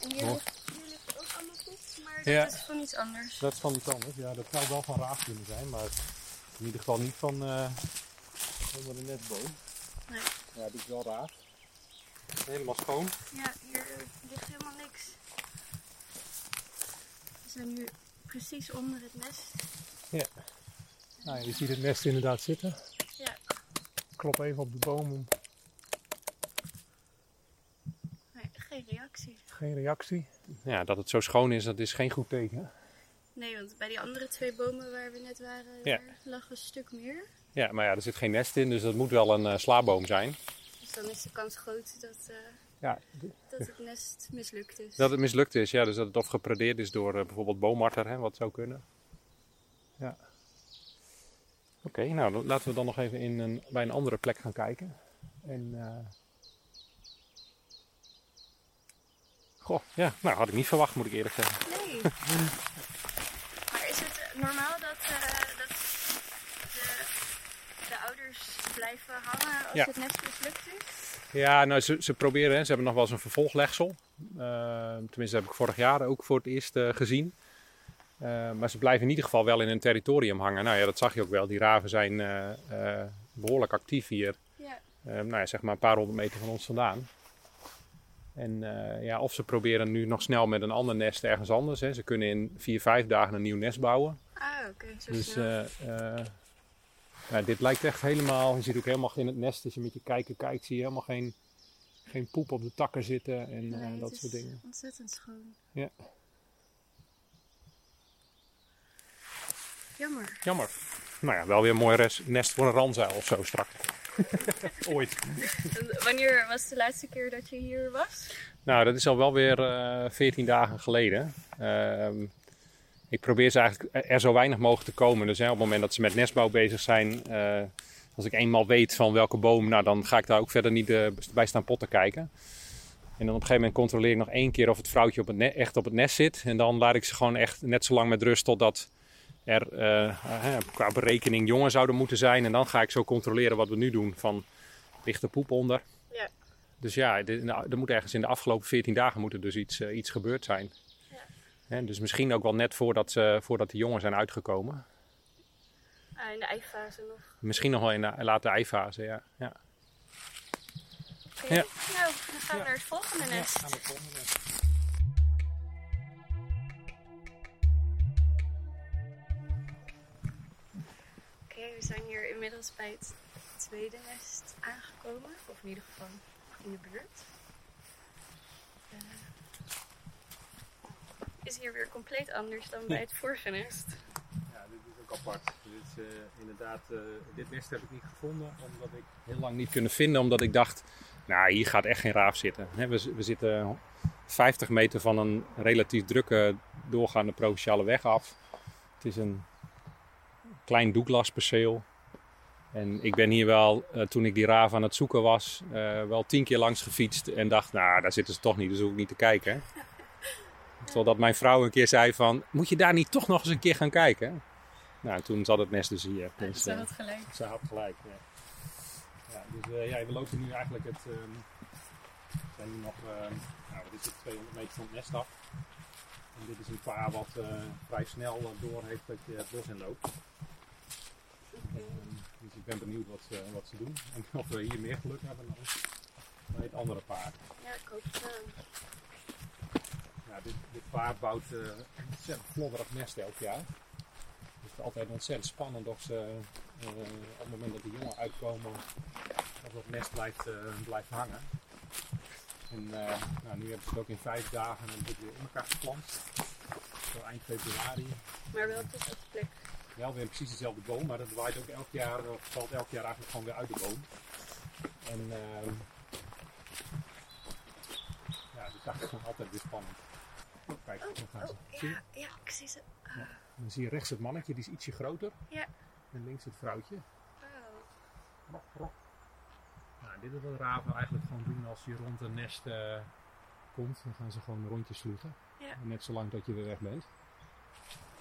En 0.00 0.12
hier, 0.12 0.24
ligt, 0.24 0.50
hier 0.72 0.88
ligt 0.88 1.18
ook 1.18 1.26
allemaal 1.36 1.56
goed, 1.64 2.04
maar 2.04 2.16
dat 2.16 2.24
Ja. 2.24 2.46
is 2.46 2.54
van 2.66 2.78
iets 2.80 2.94
anders. 2.94 3.38
Dat 3.38 3.52
is 3.52 3.58
van 3.58 3.74
iets 3.74 3.88
anders. 3.88 4.16
Ja, 4.16 4.32
dat 4.34 4.46
zou 4.52 4.68
wel 4.68 4.82
van 4.82 4.98
raaf 5.00 5.24
kunnen 5.24 5.44
zijn, 5.46 5.68
maar 5.68 5.88
in 6.58 6.64
ieder 6.64 6.78
geval 6.80 6.98
niet 6.98 7.14
van 7.18 7.34
uh, 7.42 7.70
onder 8.76 8.94
de 8.94 9.02
netboom. 9.02 9.54
Nee. 10.08 10.20
Ja, 10.54 10.64
dit 10.64 10.74
is 10.80 10.86
wel 10.86 11.02
raar. 11.04 11.30
Helemaal 12.46 12.74
schoon. 12.74 13.08
Ja, 13.34 13.52
hier 13.70 13.84
ligt 14.28 14.44
helemaal 14.44 14.76
niks. 14.76 15.00
We 17.58 17.64
zijn 17.64 17.76
nu 17.76 17.86
precies 18.26 18.70
onder 18.70 19.00
het 19.00 19.14
nest. 19.14 19.52
Nou, 21.24 21.44
je 21.46 21.52
ziet 21.52 21.68
het 21.68 21.82
nest 21.82 22.04
inderdaad 22.04 22.40
zitten. 22.40 22.76
Ja. 23.16 23.36
Klop 24.16 24.38
even 24.38 24.58
op 24.58 24.72
de 24.72 24.78
boom. 24.78 25.26
Nee, 28.32 28.50
geen 28.52 28.84
reactie. 28.88 29.36
Geen 29.44 29.74
reactie. 29.74 30.26
Ja, 30.64 30.84
dat 30.84 30.96
het 30.96 31.08
zo 31.10 31.20
schoon 31.20 31.52
is, 31.52 31.64
dat 31.64 31.78
is 31.78 31.92
geen 31.92 32.10
goed 32.10 32.28
teken. 32.28 32.72
Nee, 33.32 33.56
want 33.56 33.78
bij 33.78 33.88
die 33.88 34.00
andere 34.00 34.28
twee 34.28 34.54
bomen 34.54 34.90
waar 34.92 35.12
we 35.12 35.18
net 35.18 35.38
waren, 35.38 35.84
Ja. 35.84 36.00
lag 36.22 36.50
een 36.50 36.56
stuk 36.56 36.92
meer. 36.92 37.24
Ja, 37.52 37.72
maar 37.72 37.84
ja, 37.84 37.90
er 37.94 38.02
zit 38.02 38.16
geen 38.16 38.30
nest 38.30 38.56
in, 38.56 38.70
dus 38.70 38.82
dat 38.82 38.94
moet 38.94 39.10
wel 39.10 39.34
een 39.34 39.60
slaapboom 39.60 40.06
zijn. 40.06 40.34
Dus 40.80 40.92
dan 40.92 41.10
is 41.10 41.22
de 41.22 41.30
kans 41.32 41.56
groot 41.56 42.00
dat, 42.00 42.16
eh, 42.28 42.36
Ja, 42.78 42.98
dat 43.48 43.66
het 43.66 43.78
nest 43.78 44.28
mislukt 44.32 44.80
is. 44.80 44.96
Dat 44.96 45.10
het 45.10 45.20
mislukt 45.20 45.54
is, 45.54 45.70
ja. 45.70 45.84
Dus 45.84 45.96
dat 45.96 46.06
het 46.06 46.16
of 46.16 46.26
gepredeerd 46.26 46.78
is 46.78 46.90
door 46.90 47.18
eh, 47.18 47.24
bijvoorbeeld 47.24 47.58
boommarter, 47.58 48.08
hè, 48.08 48.16
wat 48.16 48.36
zou 48.36 48.50
kunnen. 48.50 48.84
Ja. 49.96 50.16
Oké, 51.82 52.04
nou 52.04 52.46
laten 52.46 52.68
we 52.68 52.74
dan 52.74 52.86
nog 52.86 52.98
even 52.98 53.18
in 53.18 53.38
een, 53.38 53.62
bij 53.68 53.82
een 53.82 53.90
andere 53.90 54.16
plek 54.16 54.38
gaan 54.38 54.52
kijken. 54.52 54.96
En, 55.46 55.70
eh, 55.74 56.12
Goh, 59.68 59.82
ja, 59.94 60.14
nou 60.20 60.36
had 60.36 60.48
ik 60.48 60.54
niet 60.54 60.66
verwacht, 60.66 60.94
moet 60.94 61.06
ik 61.06 61.12
eerlijk 61.12 61.34
zeggen. 61.34 61.68
Nee. 61.86 62.02
maar 63.72 63.88
is 63.88 64.00
het 64.00 64.32
normaal 64.34 64.78
dat, 64.80 64.96
eh, 65.02 65.20
dat 65.58 65.68
de, 66.72 67.04
de 67.88 67.96
ouders 68.28 68.74
blijven 68.74 69.14
hangen 69.22 69.64
als 69.64 69.72
Ja. 69.72 69.84
het 69.84 69.96
nest 69.96 70.22
mislukt 70.24 70.66
is? 70.78 71.16
Ja, 71.32 71.64
nou 71.64 71.80
ze, 71.80 71.96
ze 72.00 72.14
proberen, 72.14 72.56
hè, 72.56 72.60
ze 72.62 72.66
hebben 72.66 72.84
nog 72.84 72.94
wel 72.94 73.02
eens 73.02 73.12
een 73.12 73.18
vervolglegsel. 73.18 73.94
Eh, 74.38 74.96
tenminste, 75.10 75.16
dat 75.20 75.30
heb 75.30 75.44
ik 75.44 75.52
vorig 75.54 75.76
jaar 75.76 76.02
ook 76.02 76.24
voor 76.24 76.36
het 76.36 76.46
eerst 76.46 76.76
eh, 76.76 76.88
gezien. 76.92 77.34
Eh, 78.18 78.52
maar 78.52 78.70
ze 78.70 78.78
blijven 78.78 79.02
in 79.02 79.08
ieder 79.08 79.24
geval 79.24 79.44
wel 79.44 79.60
in 79.60 79.68
hun 79.68 79.78
territorium 79.80 80.40
hangen. 80.40 80.64
Nou 80.64 80.78
ja, 80.78 80.84
dat 80.84 80.98
zag 80.98 81.14
je 81.14 81.22
ook 81.22 81.30
wel. 81.30 81.46
Die 81.46 81.58
raven 81.58 81.88
zijn 81.88 82.20
eh, 82.20 82.50
eh, 83.00 83.06
behoorlijk 83.32 83.72
actief 83.72 84.08
hier. 84.08 84.34
Ja. 84.56 84.78
Eh, 85.04 85.14
nou 85.14 85.36
ja, 85.36 85.46
zeg 85.46 85.60
maar 85.60 85.72
een 85.72 85.78
paar 85.78 85.96
honderd 85.96 86.16
meter 86.18 86.38
van 86.38 86.48
ons 86.48 86.64
vandaan. 86.64 87.08
En 88.34 88.60
ja, 89.02 89.20
of 89.20 89.32
ze 89.32 89.42
proberen 89.42 89.92
nu 89.92 90.06
nog 90.06 90.22
snel 90.22 90.46
met 90.46 90.62
een 90.62 90.70
ander 90.70 90.96
nest 90.96 91.24
ergens 91.24 91.50
anders. 91.50 91.80
Hè. 91.80 91.92
Ze 91.92 92.02
kunnen 92.02 92.28
in 92.28 92.54
vier, 92.56 92.80
vijf 92.80 93.06
dagen 93.06 93.34
een 93.34 93.42
nieuw 93.42 93.56
nest 93.56 93.80
bouwen. 93.80 94.18
Ah, 94.34 94.48
oké, 94.70 94.86
zo 94.98 95.12
Dus 95.12 95.36
ja, 97.30 97.42
dit 97.42 97.60
lijkt 97.60 97.84
echt 97.84 98.00
helemaal. 98.00 98.56
Je 98.56 98.62
ziet 98.62 98.76
ook 98.76 98.84
helemaal 98.84 99.12
in 99.16 99.26
het 99.26 99.36
nest, 99.36 99.64
als 99.64 99.74
je 99.74 99.80
met 99.80 99.92
je 99.92 100.00
kijken 100.04 100.36
kijkt, 100.36 100.64
zie 100.64 100.76
je 100.76 100.82
helemaal 100.82 101.02
geen, 101.02 101.34
geen 102.04 102.26
poep 102.30 102.52
op 102.52 102.62
de 102.62 102.72
takken 102.74 103.02
zitten 103.02 103.40
en 103.48 103.72
eh, 103.72 103.80
Nee, 103.88 103.98
dat 103.98 104.16
soort 104.16 104.32
dingen. 104.32 104.60
Ontzettend 104.64 105.10
schoon. 105.10 105.54
Ja. 105.72 105.90
Jammer. 109.98 110.38
Jammer. 110.42 110.70
Nou 111.20 111.36
ja, 111.36 111.46
wel 111.46 111.62
weer 111.62 111.70
een 111.70 111.76
mooi 111.76 111.96
res- 111.96 112.22
nest 112.24 112.52
voor 112.52 112.66
een 112.66 112.72
ranzuil 112.72 113.14
of 113.16 113.24
zo 113.24 113.42
straks. 113.42 113.70
Ooit. 114.88 115.16
Wanneer 116.04 116.46
was 116.48 116.68
de 116.68 116.76
laatste 116.76 117.06
keer 117.06 117.30
dat 117.30 117.48
je 117.48 117.56
hier 117.56 117.90
was? 117.90 118.34
Nou, 118.62 118.84
dat 118.84 118.94
is 118.94 119.06
al 119.06 119.16
wel 119.16 119.32
weer 119.32 119.58
eh 119.62 120.10
14 120.10 120.44
dagen 120.44 120.80
geleden. 120.80 121.34
Ehm, 121.58 122.26
ik 123.08 123.20
probeer 123.20 123.50
ze 123.50 123.58
eigenlijk 123.58 124.06
er 124.08 124.20
zo 124.20 124.32
weinig 124.32 124.58
mogelijk 124.58 124.88
te 124.88 124.94
komen. 124.94 125.26
Dus 125.26 125.38
hè, 125.38 125.44
op 125.44 125.50
het 125.50 125.58
moment 125.58 125.80
dat 125.80 125.94
ze 125.94 126.00
met 126.00 126.14
nestbouw 126.14 126.48
bezig 126.48 126.80
zijn, 126.80 127.26
eh, 127.26 127.62
als 128.14 128.24
ik 128.24 128.32
eenmaal 128.32 128.66
weet 128.66 128.94
van 128.94 129.12
welke 129.12 129.36
boom, 129.36 129.68
nou, 129.68 129.82
dan 129.84 130.06
ga 130.06 130.18
ik 130.18 130.26
daar 130.26 130.40
ook 130.40 130.50
verder 130.50 130.72
niet 130.72 130.90
eh, 130.90 131.06
bij 131.34 131.46
staan 131.46 131.64
potten 131.64 131.88
kijken. 131.88 132.30
En 133.18 133.26
dan 133.26 133.34
op 133.34 133.40
een 133.40 133.46
gegeven 133.46 133.54
moment 133.54 133.74
controleer 133.74 134.10
ik 134.10 134.16
nog 134.16 134.30
één 134.30 134.50
keer 134.50 134.70
of 134.70 134.76
het 134.76 134.88
vrouwtje 134.88 135.20
op 135.20 135.26
het 135.26 135.54
echt 135.54 135.76
op 135.76 135.84
het 135.84 135.94
nest 135.94 136.14
zit. 136.14 136.42
En 136.46 136.56
dan 136.56 136.78
laat 136.78 136.94
ik 136.94 137.04
ze 137.04 137.14
gewoon 137.14 137.36
echt 137.36 137.62
net 137.62 137.84
zo 137.84 137.94
lang 137.94 138.08
met 138.08 138.22
rust 138.22 138.44
totdat 138.44 138.90
er 139.44 139.72
eh, 139.72 140.16
qua 140.74 140.90
berekening 140.92 141.48
jongen 141.48 141.70
zouden 141.70 141.94
moeten 141.96 142.16
zijn. 142.16 142.44
En 142.44 142.52
dan 142.52 142.66
ga 142.66 142.82
ik 142.82 142.90
zo 142.90 143.04
controleren 143.04 143.56
wat 143.56 143.68
we 143.68 143.76
nu 143.76 143.90
doen. 143.90 144.14
Van, 144.16 144.44
ligt 145.04 145.22
er 145.22 145.28
poep 145.28 145.50
onder? 145.50 145.82
Ja. 146.12 146.28
Dus 146.80 146.94
ja, 146.94 147.22
nou, 147.24 147.66
er 147.70 147.78
moet 147.78 147.90
ergens 147.90 148.14
in 148.14 148.20
de 148.20 148.26
afgelopen 148.26 148.66
14 148.66 148.94
dagen 148.94 149.20
moet 149.20 149.32
er 149.32 149.40
dus 149.40 149.56
iets, 149.56 149.80
iets 149.80 150.10
gebeurd 150.10 150.44
zijn. 150.44 150.70
Hè, 151.68 151.84
dus 151.84 152.00
misschien 152.00 152.32
ook 152.32 152.42
wel 152.42 152.54
net 152.54 152.74
voordat, 152.74 153.10
ze, 153.10 153.38
voordat 153.42 153.70
de 153.70 153.78
jongen 153.78 154.00
zijn 154.00 154.14
uitgekomen. 154.14 154.86
Ah, 156.16 156.32
in 156.32 156.38
de 156.38 156.46
eifase 156.46 157.02
nog. 157.08 157.36
Misschien 157.38 157.70
nog 157.70 157.80
wel 157.80 157.92
in 157.92 158.00
de 158.00 158.24
late 158.24 158.48
eifase, 158.48 159.02
ja. 159.02 159.22
ja. 159.36 159.52
Ja. 161.48 161.64
Nou, 161.94 162.12
dan 162.30 162.40
gaan 162.40 162.58
we 162.58 162.64
naar 162.64 162.72
het 162.72 162.82
volgende 162.82 163.24
nest. 163.24 163.64
Oké, 171.42 171.74
we 171.74 171.76
zijn 171.78 172.02
hier 172.06 172.30
inmiddels 172.30 172.72
bij 172.76 172.90
het 172.90 173.14
tweede 173.56 173.96
nest 174.06 174.54
aangekomen. 174.60 175.30
Of 175.46 175.62
in 175.62 175.68
ieder 175.68 175.84
geval 175.84 176.08
in 176.64 176.70
de 176.70 176.88
buurt. 176.90 177.37
Is 181.42 181.58
hier 181.58 181.72
weer 181.72 181.88
compleet 181.88 182.32
anders 182.32 182.70
dan 182.70 182.80
bij 182.88 183.00
het 183.00 183.12
vorige 183.12 183.50
nest. 183.50 183.86
Ja, 184.52 184.66
dit 184.70 184.78
is 184.86 185.02
ook 185.02 185.18
apart. 185.18 185.44
Dit 185.44 185.72
is, 185.84 186.04
eh, 186.04 186.40
inderdaad, 186.40 186.80
eh, 186.90 186.98
dit 187.34 187.50
nest 187.50 187.70
heb 187.70 187.82
ik 187.82 187.90
niet 187.90 188.04
gevonden 188.08 188.56
omdat 188.72 188.98
ik 188.98 189.04
heel 189.24 189.38
lang 189.38 189.56
niet 189.56 189.70
kunnen 189.70 189.90
vinden. 189.90 190.20
Omdat 190.20 190.40
ik 190.40 190.52
dacht, 190.52 190.84
nou 191.26 191.52
hier 191.52 191.66
gaat 191.66 191.84
echt 191.84 192.00
geen 192.00 192.12
raaf 192.12 192.36
zitten. 192.36 192.68
Hè, 192.74 192.86
we, 192.86 193.12
we 193.16 193.22
zitten 193.22 193.78
50 194.26 194.68
meter 194.68 195.00
van 195.00 195.18
een 195.18 195.44
relatief 195.56 196.04
drukke 196.04 196.54
doorgaande 196.90 197.32
provinciale 197.32 197.84
weg 197.84 198.04
af. 198.04 198.34
Het 198.94 199.04
is 199.04 199.16
een 199.16 199.42
klein 200.64 200.92
Douglas 200.92 201.30
perceel. 201.30 201.82
En 202.72 202.98
ik 203.02 203.14
ben 203.14 203.30
hier 203.30 203.46
wel, 203.46 203.84
eh, 203.92 204.02
toen 204.02 204.24
ik 204.24 204.34
die 204.34 204.46
raaf 204.46 204.74
aan 204.74 204.82
het 204.82 204.94
zoeken 204.94 205.22
was, 205.22 205.62
eh, 205.72 206.04
wel 206.04 206.24
tien 206.26 206.44
keer 206.44 206.58
langs 206.58 206.82
gefietst. 206.82 207.28
En 207.28 207.48
dacht, 207.48 207.72
nou 207.72 208.00
daar 208.00 208.12
zitten 208.12 208.34
ze 208.34 208.40
toch 208.40 208.56
niet, 208.56 208.70
dus 208.70 208.80
hoef 208.80 208.90
ik 208.90 208.96
niet 208.96 209.08
te 209.08 209.14
kijken. 209.14 209.62
Totdat 210.84 211.18
mijn 211.18 211.34
vrouw 211.34 211.64
een 211.64 211.70
keer 211.70 211.88
zei 211.88 212.14
van, 212.14 212.42
moet 212.50 212.68
je 212.68 212.76
daar 212.76 212.92
niet 212.92 213.10
toch 213.10 213.26
nog 213.26 213.40
eens 213.40 213.50
een 213.52 213.58
keer 213.58 213.74
gaan 213.74 213.90
kijken? 213.90 214.42
Nou, 215.00 215.20
toen 215.20 215.44
zat 215.44 215.58
het 215.58 215.70
nest 215.70 215.88
dus 215.88 216.02
hier. 216.02 216.30
Dus 216.36 216.52
Dus, 216.52 216.62
dat 216.62 216.74
eh, 216.74 216.80
had 216.80 216.90
gelijk. 216.90 217.34
ze 217.34 217.44
had 217.44 217.60
gelijk, 217.68 217.94
ja. 218.04 218.16
ja 219.32 219.44
dus 219.52 219.74
eh, 219.74 219.88
ja, 219.90 220.06
we 220.06 220.12
lopen 220.12 220.44
nu 220.44 220.50
eigenlijk 220.50 220.84
het... 220.84 221.04
we 221.04 221.18
zijn 222.56 222.70
nu 222.70 222.76
nog, 222.82 222.94
ehm, 223.06 223.32
nou 223.72 223.84
dit 223.90 224.00
is 224.00 224.06
het 224.06 224.14
200 224.20 224.56
meter 224.56 224.72
van 224.72 224.84
het 224.84 224.94
nest 224.94 225.14
af. 225.14 225.26
En 226.40 226.46
dit 226.46 226.58
is 226.60 226.68
een 226.68 226.80
paar 226.82 227.10
wat 227.10 227.28
eh, 227.36 227.44
vrij 227.88 228.04
snel 228.04 228.38
eh, 228.38 228.70
door 228.70 228.82
heeft 228.84 229.02
dat 229.06 229.16
je 229.24 229.36
het 229.36 229.50
bos 229.50 229.66
in 229.66 229.78
loopt. 229.78 230.08
Ehm, 231.52 232.08
je 232.40 232.48
ziet 232.54 232.64
ben 232.64 232.78
benieuwd 232.78 233.06
wat 233.08 233.20
ze, 233.30 233.42
wat 233.52 233.66
ze 233.70 233.76
doen. 233.76 233.96
En 234.14 234.24
of 234.32 234.48
we 234.48 234.62
hier 234.62 234.80
meer 234.80 234.98
geluk 235.00 235.20
hebben 235.26 235.46
dan 235.46 235.56
bij 236.46 236.62
het 236.62 236.74
andere 236.74 237.00
paard. 237.06 237.34
Ja, 237.64 237.74
ik 237.74 237.88
hoop 237.90 238.02
het 238.02 238.22
wel. 238.22 238.30
Ja, 240.38 240.44
dit, 240.44 240.54
dit 240.72 240.82
paard 240.90 241.20
bouwt 241.20 241.42
eh, 241.52 241.58
een 241.58 241.84
ontzettend 242.10 242.48
flodderig 242.52 242.86
nest 242.92 243.16
elk 243.16 243.38
jaar. 243.38 243.56
Dus 244.36 244.60
het 244.62 244.72
is 244.78 244.84
altijd 244.84 245.08
ontzettend 245.08 245.46
spannend 245.46 245.86
of 245.86 246.00
ze 246.00 246.14
eh, 246.80 246.88
op 246.88 247.38
het 247.38 247.50
moment 247.50 247.72
dat 247.72 247.82
de 247.82 247.98
jongen 247.98 248.16
uitkomen, 248.16 248.72
of 249.64 249.72
dat 249.72 249.88
nest 249.90 250.10
blijft, 250.10 250.46
eh, 250.46 250.54
blijft 250.84 251.10
hangen. 251.10 251.40
En 252.70 252.90
nou, 253.44 253.56
nu 253.56 253.68
hebben 253.68 253.82
ze 253.82 253.90
het 253.90 253.98
ook 253.98 254.08
in 254.08 254.18
vijf 254.22 254.50
dagen 254.50 254.78
en 254.78 254.86
dan 254.86 254.94
wordt 254.94 255.08
het 255.08 255.20
weer 255.20 255.32
in 255.32 255.40
elkaar 255.40 255.64
geplant. 255.64 256.20
Zo 257.12 257.20
eind 257.26 257.42
februari. 257.42 258.06
Maar 258.52 258.68
wel 258.68 258.80
op 258.80 258.90
dezelfde 258.90 259.26
plek. 259.30 259.46
Wel 259.94 260.14
weer 260.14 260.26
precies 260.26 260.50
dezelfde 260.50 260.80
boom, 260.80 261.06
maar 261.06 261.18
dat 261.18 261.32
waait 261.32 261.58
ook 261.58 261.68
elk 261.68 261.88
jaar, 261.90 262.18
of 262.18 262.40
valt 262.40 262.72
elk 262.72 262.90
jaar 262.90 263.04
eigenlijk 263.04 263.30
gewoon 263.30 263.46
weer 263.46 263.54
uit 263.54 263.68
de 263.68 263.80
boom. 263.80 264.04
En 265.04 265.32
ehm 265.32 265.74
ja, 268.54 268.68
dat 268.84 268.94
is 269.02 269.08
gewoon 269.08 269.24
altijd 269.24 269.50
weer 269.50 269.60
spannend. 269.60 269.96
Oh, 270.68 270.76
kijk, 270.84 271.00
dan 271.00 271.28
gaan 271.32 271.48
ze. 271.48 271.54
Zie 271.70 271.88
je? 271.88 271.94
Ja, 271.94 272.00
ja, 272.20 272.28
ik 272.44 272.50
zie 272.50 272.68
ze. 272.68 272.82
Dan 273.56 273.70
zie 273.70 273.82
je 273.82 273.88
rechts 273.88 274.10
het 274.10 274.18
mannetje, 274.18 274.54
die 274.54 274.62
is 274.62 274.70
ietsje 274.70 274.92
groter. 274.92 275.32
Ja. 275.48 275.66
En 276.12 276.24
links 276.24 276.44
het 276.44 276.54
vrouwtje. 276.58 276.94
Wow. 277.40 277.50
Rok, 278.50 278.62
rok. 278.76 278.92
Nou, 280.02 280.20
dit 280.20 280.32
is 280.32 280.42
wat 280.42 280.60
raven 280.60 280.94
eigenlijk 280.94 281.24
gewoon 281.24 281.44
doen 281.46 281.66
als 281.68 281.84
je 281.84 281.96
rond 281.96 282.20
een 282.20 282.34
nest 282.34 282.66
eh, 282.66 283.00
komt. 283.74 284.00
Dan 284.04 284.14
gaan 284.14 284.32
ze 284.32 284.40
gewoon 284.40 284.68
rondjes 284.68 285.00
vliegen. 285.00 285.34
Ja. 285.58 285.74
Net 285.82 286.04
zolang 286.04 286.30
dat 286.30 286.46
je 286.46 286.52
weer 286.52 286.64
weg 286.64 286.78
bent. 286.78 287.04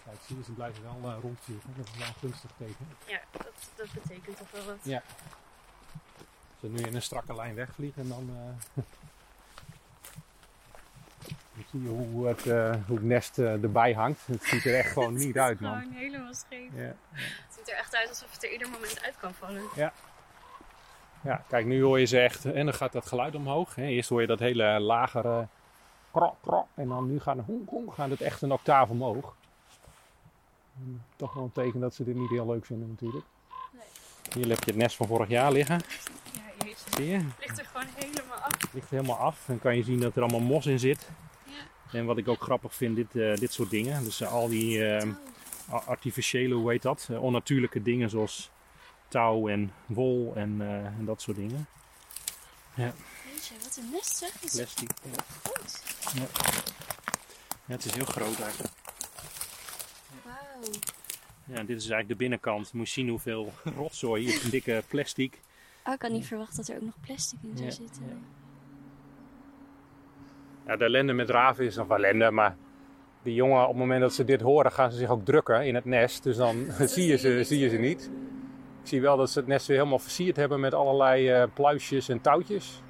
Kijk, 0.04 0.18
zie 0.22 0.38
je, 0.38 0.44
ze 0.44 0.52
blijven 0.52 0.84
wel 0.84 1.12
eh, 1.12 1.18
rondvliegen. 1.22 1.74
Dat 1.76 1.88
is 1.88 1.98
wel 1.98 2.08
een 2.08 2.14
gunstig 2.14 2.52
teken. 2.58 2.88
Ja, 3.08 3.22
dat, 3.32 3.72
dat 3.76 3.92
betekent 3.94 4.38
toch 4.38 4.52
wel 4.52 4.66
wat. 4.66 4.80
Ja. 4.84 5.04
Ze 6.60 6.68
nu 6.68 6.78
in 6.78 6.96
een 6.96 7.02
strakke 7.02 7.36
lijn 7.36 7.56
wegvliegen, 7.56 8.08
dan, 8.08 8.30
eh, 8.30 8.36
dan 8.74 8.86
zie 11.72 11.82
je 11.82 11.88
hoe 11.90 12.28
het, 12.28 12.46
eh, 12.48 12.76
hoe 12.88 12.96
het 12.96 13.06
nest 13.06 13.40
eh, 13.40 13.64
erbij 13.64 13.94
hangt. 13.94 14.28
Het 14.28 14.44
ziet 14.44 14.66
er 14.66 14.76
echt 14.78 14.92
gewoon 14.92 15.14
niet 15.26 15.38
uit, 15.38 15.60
man. 15.60 15.80
Gewoon 15.80 15.94
helemaal 15.94 16.34
scheef. 16.34 16.70
Ja. 16.74 16.82
Het 17.12 17.54
ziet 17.58 17.70
er 17.70 17.76
echt 17.78 17.96
uit 17.96 18.10
alsof 18.10 18.32
het 18.32 18.44
er 18.44 18.52
ieder 18.52 18.70
moment 18.70 19.02
uit 19.04 19.16
kan 19.20 19.34
vallen. 19.34 19.62
ja, 21.22 21.44
kijk, 21.48 21.66
nu 21.66 21.84
hoor 21.84 22.00
je 22.00 22.06
ze 22.06 22.20
echt, 22.20 22.46
en 22.46 22.66
dan 22.66 22.74
gaat 22.74 22.92
dat 22.92 23.06
geluid 23.06 23.36
omhoog. 23.36 23.76
Hè. 23.76 23.84
Eerst 23.86 24.10
hoor 24.10 24.22
je 24.22 24.28
dat 24.28 24.40
hele 24.40 24.80
lagere 24.80 25.48
krok, 26.12 26.36
krok, 26.42 26.68
en 26.74 26.88
dan 26.88 27.08
nu 27.08 27.20
gaan, 27.20 27.40
honk, 27.40 27.70
honk, 27.70 27.94
gaat 27.94 28.10
het 28.10 28.22
echt 28.22 28.42
een 28.42 28.52
octaaf 28.52 28.90
omhoog. 28.90 29.36
En 30.78 31.04
toch 31.16 31.34
wel 31.34 31.44
een 31.44 31.52
teken 31.52 31.80
dat 31.80 31.96
ze 31.96 32.04
dit 32.04 32.16
niet 32.16 32.30
heel 32.30 32.46
leuk 32.48 32.66
vinden 32.66 32.88
natuurlijk. 32.90 33.26
Hier 34.34 34.48
heb 34.48 34.64
je 34.64 34.72
het 34.72 34.80
nest 34.80 34.96
van 34.96 35.08
vorig 35.08 35.30
jaar 35.30 35.52
liggen, 35.52 35.82
Ja, 36.32 36.42
jeetje. 36.66 36.90
zie 36.96 37.08
je? 37.08 37.18
Het 37.18 37.26
ligt 37.40 37.60
er 37.60 37.66
gewoon 37.66 37.88
helemaal 37.96 38.38
af. 38.38 38.62
Het 38.62 38.74
ligt 38.74 38.90
helemaal 38.90 39.18
af. 39.18 39.44
Dan 39.46 39.60
kan 39.60 39.76
je 39.76 39.84
zien 39.84 40.00
dat 40.00 40.16
er 40.16 40.22
allemaal 40.22 40.40
mos 40.40 40.66
in 40.66 40.80
zit. 40.80 41.10
Ja. 41.92 42.00
En 42.00 42.06
wat 42.06 42.18
ik 42.18 42.28
ook 42.28 42.42
grappig 42.42 42.76
vind, 42.76 42.96
dit, 42.96 43.16
eh, 43.16 43.36
dit 43.36 43.54
soort 43.54 43.70
dingen. 43.70 44.04
Dus 44.04 44.22
eh, 44.22 44.32
al 44.32 44.48
die 44.48 44.86
eh, 44.86 45.08
a- 45.72 45.84
artificiële, 45.86 46.54
hoe 46.54 46.72
heet 46.72 46.82
dat? 46.82 47.08
Eh, 47.12 47.24
onnatuurlijke 47.24 47.82
dingen 47.82 48.10
zoals 48.10 48.50
touw 49.08 49.48
en 49.48 49.74
wol 49.86 50.34
en, 50.36 50.62
en 50.98 51.06
dat 51.06 51.22
soort 51.22 51.38
dingen. 51.38 51.68
Jeetje, 52.76 53.54
wat 53.64 53.78
een 53.82 53.90
nest 53.92 54.18
zeg. 54.18 54.44
Is 54.44 54.56
Plastic. 54.56 54.90
Ja. 55.04 55.22
goed. 55.50 55.84
Ja, 57.66 57.74
het 57.74 57.86
is 57.86 57.94
heel 57.94 58.06
groot 58.06 58.40
eigenlijk. 58.40 58.74
Wauw. 60.24 60.72
Ja, 61.46 61.56
dit 61.56 61.70
is 61.78 61.82
eigenlijk 61.90 62.08
de 62.08 62.16
binnenkant. 62.16 62.74
Moet 62.74 62.88
je 62.88 62.94
zien 62.94 63.10
hoeveel 63.10 63.54
rotzooi. 63.78 64.24
Hier 64.26 64.34
is 64.36 64.44
een 64.44 64.50
dikke 64.50 64.84
plastic. 64.88 65.42
Oh, 65.86 65.94
ik 65.94 66.02
had 66.02 66.12
niet 66.12 66.26
verwacht 66.26 66.56
dat 66.56 66.68
er 66.68 66.76
ook 66.76 66.82
nog 66.82 67.00
plastic 67.02 67.40
in 67.42 67.52
zou 67.56 67.66
Ja, 67.70 67.72
zitten. 67.76 68.26
Ja. 70.68 70.76
De 70.76 70.86
ellende 70.86 71.14
met 71.14 71.30
raven 71.30 71.66
is 71.66 71.76
nog 71.76 71.88
wel 71.88 71.98
ellende, 71.98 72.32
maar 72.32 72.56
die 73.22 73.36
jongen, 73.36 73.62
op 73.62 73.68
het 73.68 73.78
moment 73.78 74.02
dat 74.02 74.14
ze 74.14 74.24
dit 74.24 74.42
horen, 74.42 74.72
gaan 74.72 74.92
ze 74.92 74.98
zich 74.98 75.10
ook 75.10 75.26
drukken 75.26 75.66
in 75.66 75.76
het 75.76 75.86
nest. 75.86 76.24
Dus 76.24 76.38
dan 76.38 76.66
zie 76.94 77.08
je 77.08 77.18
ze, 77.18 77.44
zie 77.44 77.60
je 77.60 77.70
ze 77.70 77.78
niet. 77.78 78.10
Ik 78.82 78.88
zie 78.88 79.02
wel 79.02 79.18
dat 79.18 79.30
ze 79.30 79.40
het 79.40 79.48
nest 79.48 79.68
weer 79.68 79.78
helemaal 79.78 80.00
versierd 80.00 80.36
hebben 80.36 80.60
met 80.60 80.74
allerlei 80.74 81.30
eh, 81.30 81.44
pluisjes 81.54 82.10
en 82.10 82.22
touwtjes. 82.22 82.82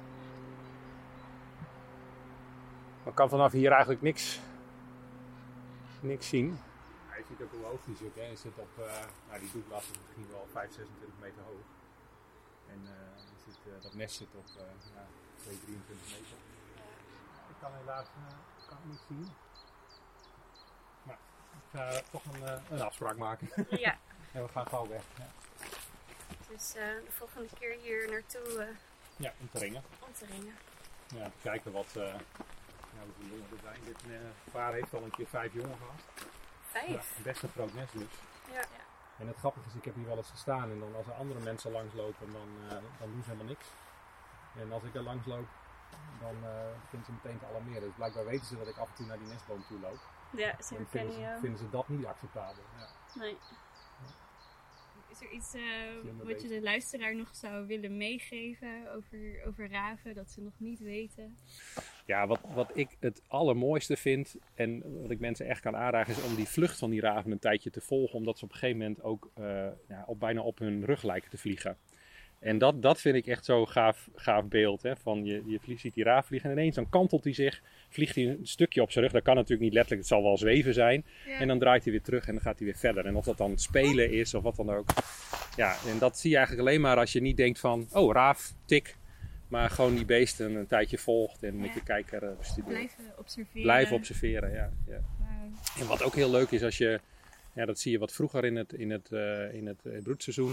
Maar 3.02 3.14
kan 3.14 3.28
vanaf 3.28 3.52
hier 3.52 3.70
eigenlijk 3.70 4.02
niks, 4.02 4.40
niks 6.00 6.28
zien. 6.28 6.58
je 7.16 7.24
ziet 7.28 7.42
ook 7.42 7.52
hoe 7.52 7.64
hoog 7.64 7.80
die 7.84 7.96
zit. 7.96 8.14
Hè. 8.14 8.22
Hij 8.22 8.36
zit 8.36 8.58
op, 8.58 8.68
eh, 8.78 8.84
nou, 9.28 9.40
die 9.40 9.50
doeklas 9.52 9.82
is 9.82 9.98
misschien 10.04 10.26
wel 10.30 10.46
5, 10.52 10.72
26 10.72 11.18
meter 11.20 11.42
hoog. 11.48 11.66
En 12.72 12.80
eh, 12.84 13.22
zit, 13.44 13.82
dat 13.82 13.94
nest 13.94 14.16
zit 14.16 14.34
op 14.34 14.46
eh 14.56 14.62
ja, 14.94 15.04
2, 15.42 15.58
23 15.64 16.06
meter. 16.14 16.47
Ik 17.58 17.64
kan 17.64 17.72
helaas 17.78 18.06
eh, 18.06 18.68
kan 18.68 18.76
het 18.76 18.86
niet 18.90 19.00
zien. 19.08 19.32
Maar 21.02 21.18
ik 21.52 21.78
ga 21.78 22.00
toch 22.10 22.24
een, 22.24 22.46
eh, 22.46 22.60
een 22.70 22.82
afspraak 22.82 23.16
maken. 23.16 23.48
Ja, 23.78 23.98
en 24.32 24.42
we 24.42 24.48
gaan 24.48 24.66
gauw 24.66 24.88
weg. 24.88 25.02
Ja, 25.16 25.26
dus 26.48 26.74
eh, 26.74 26.84
de 26.84 27.10
volgende 27.12 27.48
keer 27.58 27.76
hier 27.80 28.10
naartoe 28.10 28.62
eh, 28.62 28.76
ja 29.16 29.32
om 29.40 29.50
te 29.50 29.58
ringen. 29.58 29.82
om 30.06 30.12
te 30.12 30.26
ringen. 30.26 30.54
Ja, 31.06 31.24
te 31.24 31.40
kijken 31.42 31.72
wat, 31.72 31.96
eh 31.96 32.04
ja, 32.04 33.04
hoeveel 33.04 33.26
jongen 33.36 33.50
er 33.52 33.58
zijn. 33.62 33.84
Dit 33.84 34.02
eh, 34.02 34.52
paar 34.52 34.72
heeft 34.72 34.94
al 34.94 35.02
een 35.02 35.10
keer 35.10 35.26
vijf 35.26 35.52
jongen 35.52 35.76
gehad. 35.76 36.00
Ja, 36.16 36.24
Vijf. 36.80 37.18
best 37.22 37.42
een 37.42 37.48
groot 37.48 37.74
nest 37.74 37.92
dus. 37.92 38.12
Ja. 38.52 38.62
En 39.18 39.26
het 39.26 39.36
grappige 39.36 39.66
is, 39.68 39.74
ik 39.74 39.84
heb 39.84 39.94
hier 39.94 40.06
wel 40.06 40.16
eens 40.16 40.30
gestaan 40.30 40.70
en 40.70 40.80
dan 40.80 40.94
als 40.94 41.06
er 41.06 41.12
andere 41.12 41.40
mensen 41.40 41.70
langslopen, 41.72 42.32
dan, 42.32 42.48
eh, 42.64 42.70
dan 42.98 43.10
doen 43.10 43.22
ze 43.22 43.30
helemaal 43.30 43.46
niks. 43.46 43.66
En 44.56 44.72
als 44.72 44.82
ik 44.82 44.94
er 44.94 45.02
langs 45.02 45.26
loop, 45.26 45.46
dan 46.20 46.36
uh, 46.42 46.50
vinden 46.88 47.06
ze 47.06 47.12
meteen 47.12 47.38
te 47.38 47.46
alarmeren. 47.46 47.82
Dus 47.82 47.94
blijkbaar 47.96 48.24
weten 48.24 48.46
ze 48.46 48.56
dat 48.56 48.68
ik 48.68 48.76
af 48.76 48.88
en 48.88 48.94
toe 48.94 49.06
naar 49.06 49.18
die 49.18 49.28
nestboom 49.28 49.64
toe 49.68 49.80
loop. 49.80 49.98
Ja, 50.36 50.62
ze 50.62 50.76
En 50.76 50.86
vinden 50.88 51.12
ze, 51.12 51.20
jou. 51.20 51.40
vinden 51.40 51.58
ze 51.58 51.70
dat 51.70 51.88
niet 51.88 52.06
acceptabel. 52.06 52.62
Ja. 52.78 52.88
Nee. 53.20 53.36
Is 55.10 55.20
er 55.20 55.30
iets 55.30 55.54
eh, 55.54 55.62
wat 56.22 56.42
je 56.42 56.48
de 56.48 56.62
luisteraar 56.62 57.16
nog 57.16 57.28
zou 57.34 57.66
willen 57.66 57.96
meegeven 57.96 58.94
over, 58.94 59.42
over 59.46 59.70
raven, 59.70 60.14
dat 60.14 60.30
ze 60.30 60.40
nog 60.40 60.52
niet 60.56 60.78
weten? 60.78 61.36
Ja, 62.06 62.26
wat, 62.26 62.40
wat 62.54 62.70
ik 62.76 62.96
het 63.00 63.22
allermooiste 63.26 63.96
vind 63.96 64.36
en 64.54 65.00
wat 65.02 65.10
ik 65.10 65.20
mensen 65.20 65.46
echt 65.46 65.60
kan 65.60 65.76
aanraden 65.76 66.16
is 66.16 66.22
om 66.22 66.34
die 66.34 66.48
vlucht 66.48 66.78
van 66.78 66.90
die 66.90 67.00
raven 67.00 67.30
een 67.30 67.38
tijdje 67.38 67.70
te 67.70 67.80
volgen. 67.80 68.18
Omdat 68.18 68.38
ze 68.38 68.44
op 68.44 68.50
een 68.50 68.56
gegeven 68.58 68.78
moment 68.78 69.02
ook 69.02 69.30
eh, 69.34 69.44
ja, 69.88 70.04
op, 70.06 70.20
bijna 70.20 70.40
op 70.40 70.58
hun 70.58 70.84
rug 70.84 71.02
lijken 71.02 71.30
te 71.30 71.38
vliegen. 71.38 71.76
En 72.40 72.58
dat, 72.58 72.82
dat 72.82 73.00
vind 73.00 73.16
ik 73.16 73.26
echt 73.26 73.44
zo'n 73.44 73.68
gaaf, 73.68 74.08
gaaf 74.14 74.44
beeld. 74.44 74.82
Hè? 74.82 74.96
Van 74.96 75.24
je, 75.24 75.42
je 75.66 75.78
ziet 75.78 75.94
die 75.94 76.04
raaf 76.04 76.26
vliegen 76.26 76.50
en 76.50 76.56
ineens 76.56 76.74
dan 76.74 76.88
kantelt 76.88 77.24
hij 77.24 77.32
zich, 77.32 77.62
vliegt 77.88 78.14
hij 78.14 78.26
een 78.26 78.38
stukje 78.42 78.82
op 78.82 78.90
zijn 78.90 79.04
rug. 79.04 79.12
Dat 79.12 79.22
kan 79.22 79.34
natuurlijk 79.34 79.62
niet 79.62 79.72
letterlijk, 79.72 80.02
het 80.08 80.12
zal 80.12 80.22
wel 80.22 80.38
zweven 80.38 80.74
zijn. 80.74 81.04
Ja. 81.26 81.38
En 81.38 81.48
dan 81.48 81.58
draait 81.58 81.82
hij 81.82 81.92
weer 81.92 82.02
terug 82.02 82.26
en 82.26 82.34
dan 82.34 82.42
gaat 82.42 82.58
hij 82.58 82.66
weer 82.66 82.76
verder. 82.76 83.06
En 83.06 83.16
of 83.16 83.24
dat 83.24 83.36
dan 83.36 83.58
spelen 83.58 84.10
is 84.10 84.34
of 84.34 84.42
wat 84.42 84.56
dan 84.56 84.70
ook. 84.70 84.88
Ja, 85.56 85.76
en 85.86 85.98
dat 85.98 86.18
zie 86.18 86.30
je 86.30 86.36
eigenlijk 86.36 86.68
alleen 86.68 86.80
maar 86.80 86.96
als 86.96 87.12
je 87.12 87.20
niet 87.20 87.36
denkt 87.36 87.58
van, 87.58 87.88
oh 87.92 88.12
raaf, 88.12 88.52
tik. 88.64 88.96
Maar 89.48 89.70
gewoon 89.70 89.94
die 89.94 90.04
beesten 90.04 90.54
een 90.54 90.66
tijdje 90.66 90.98
volgt 90.98 91.42
en 91.42 91.56
met 91.56 91.68
Ja. 91.68 91.74
je 91.74 91.82
kijker 91.82 92.22
eh, 92.22 92.36
bestudeert. 92.38 92.66
Blijven 92.68 93.18
observeren. 93.18 93.62
Blijven 93.62 93.96
observeren, 93.96 94.52
ja, 94.52 94.72
ja. 94.86 95.00
En 95.80 95.86
wat 95.86 96.02
ook 96.02 96.14
heel 96.14 96.30
leuk 96.30 96.50
is 96.50 96.62
als 96.62 96.78
je, 96.78 97.00
ja, 97.54 97.64
dat 97.64 97.78
zie 97.78 97.92
je 97.92 97.98
wat 97.98 98.12
vroeger 98.12 98.44
in 98.44 98.56
het, 98.56 98.72
in 98.72 98.90
het, 98.90 99.12
eh, 99.12 99.54
in 99.54 99.66
het 99.66 99.86
eh, 99.86 100.02
broedseizoen. 100.02 100.52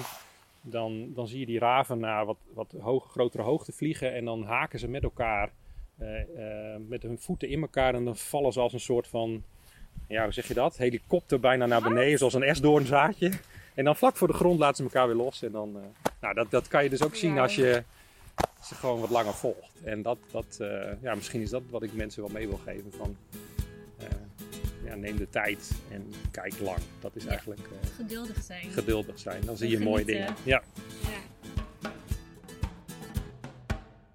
Dan, 0.68 1.14
dan 1.14 1.28
zie 1.28 1.40
je 1.40 1.46
die 1.46 1.60
raven 1.60 2.00
naar 2.00 2.26
wat, 2.26 2.38
wat 2.54 2.76
hoge, 2.80 3.10
grotere 3.10 3.44
hoogte 3.44 3.72
vliegen 3.72 4.14
en 4.14 4.26
dan 4.26 4.44
haken 4.44 4.80
ze 4.80 4.88
met 4.88 5.04
elkaar, 5.04 5.52
eh, 5.98 6.22
eh, 6.22 6.82
met 6.88 7.04
hun 7.04 7.20
voeten 7.20 7.50
in 7.50 7.62
elkaar 7.62 7.96
en 7.96 8.06
dan 8.06 8.16
vallen 8.16 8.54
ze 8.54 8.60
als 8.60 8.74
een 8.74 8.80
soort 8.80 9.08
van, 9.08 9.44
ja, 10.08 10.24
hoe 10.24 10.34
zeg 10.34 10.48
je 10.48 10.54
dat? 10.54 10.78
Helikopter 10.78 11.40
bijna 11.40 11.66
naar 11.66 11.82
beneden, 11.82 12.18
zoals 12.18 12.34
een 12.34 12.44
esdoornzaadje. 12.44 13.32
En 13.74 13.84
dan 13.84 13.96
vlak 13.96 14.16
voor 14.16 14.28
de 14.28 14.34
grond 14.34 14.60
laten 14.60 14.76
ze 14.76 14.84
elkaar 14.84 15.08
weer 15.08 15.16
los. 15.16 15.44
En 15.44 15.52
dan, 15.52 15.76
eh, 15.78 16.10
nou, 16.22 16.34
dat, 16.34 16.52
dat 16.52 16.68
kan 16.68 16.84
je 16.84 16.90
dus 16.90 17.04
ook 17.04 17.16
zien 17.16 17.40
als 17.40 17.56
je 17.56 17.84
ze 18.62 18.76
gewoon 18.76 19.00
wat 19.00 19.10
langer 19.10 19.34
volgt. 19.34 19.82
En 19.84 20.02
dat, 20.02 20.18
dat 20.32 20.58
ja, 21.02 21.16
misschien 21.16 21.42
is 21.42 21.50
dat 21.50 21.62
wat 21.70 21.84
ik 21.84 21.94
mensen 21.94 22.22
wel 22.22 22.32
mee 22.32 22.48
wil 22.48 22.60
geven. 22.66 22.92
Van, 22.92 23.16
ja, 24.86 24.96
neem 24.96 25.18
de 25.18 25.30
tijd 25.30 25.72
en 25.92 26.12
kijk 26.32 26.60
lang. 26.60 26.80
Dat 27.00 27.16
is 27.16 27.24
Ja. 27.24 27.30
eigenlijk 27.30 27.62
eh, 27.62 27.90
Geduldig 27.96 28.44
zijn. 28.44 28.72
geduldig 28.72 29.20
zijn. 29.20 29.46
Dan 29.46 29.58
zie 29.58 29.70
je 29.70 29.80
mooie 29.80 30.06
dingen. 30.06 30.36
Ja. 30.44 30.64
ja. 31.04 31.22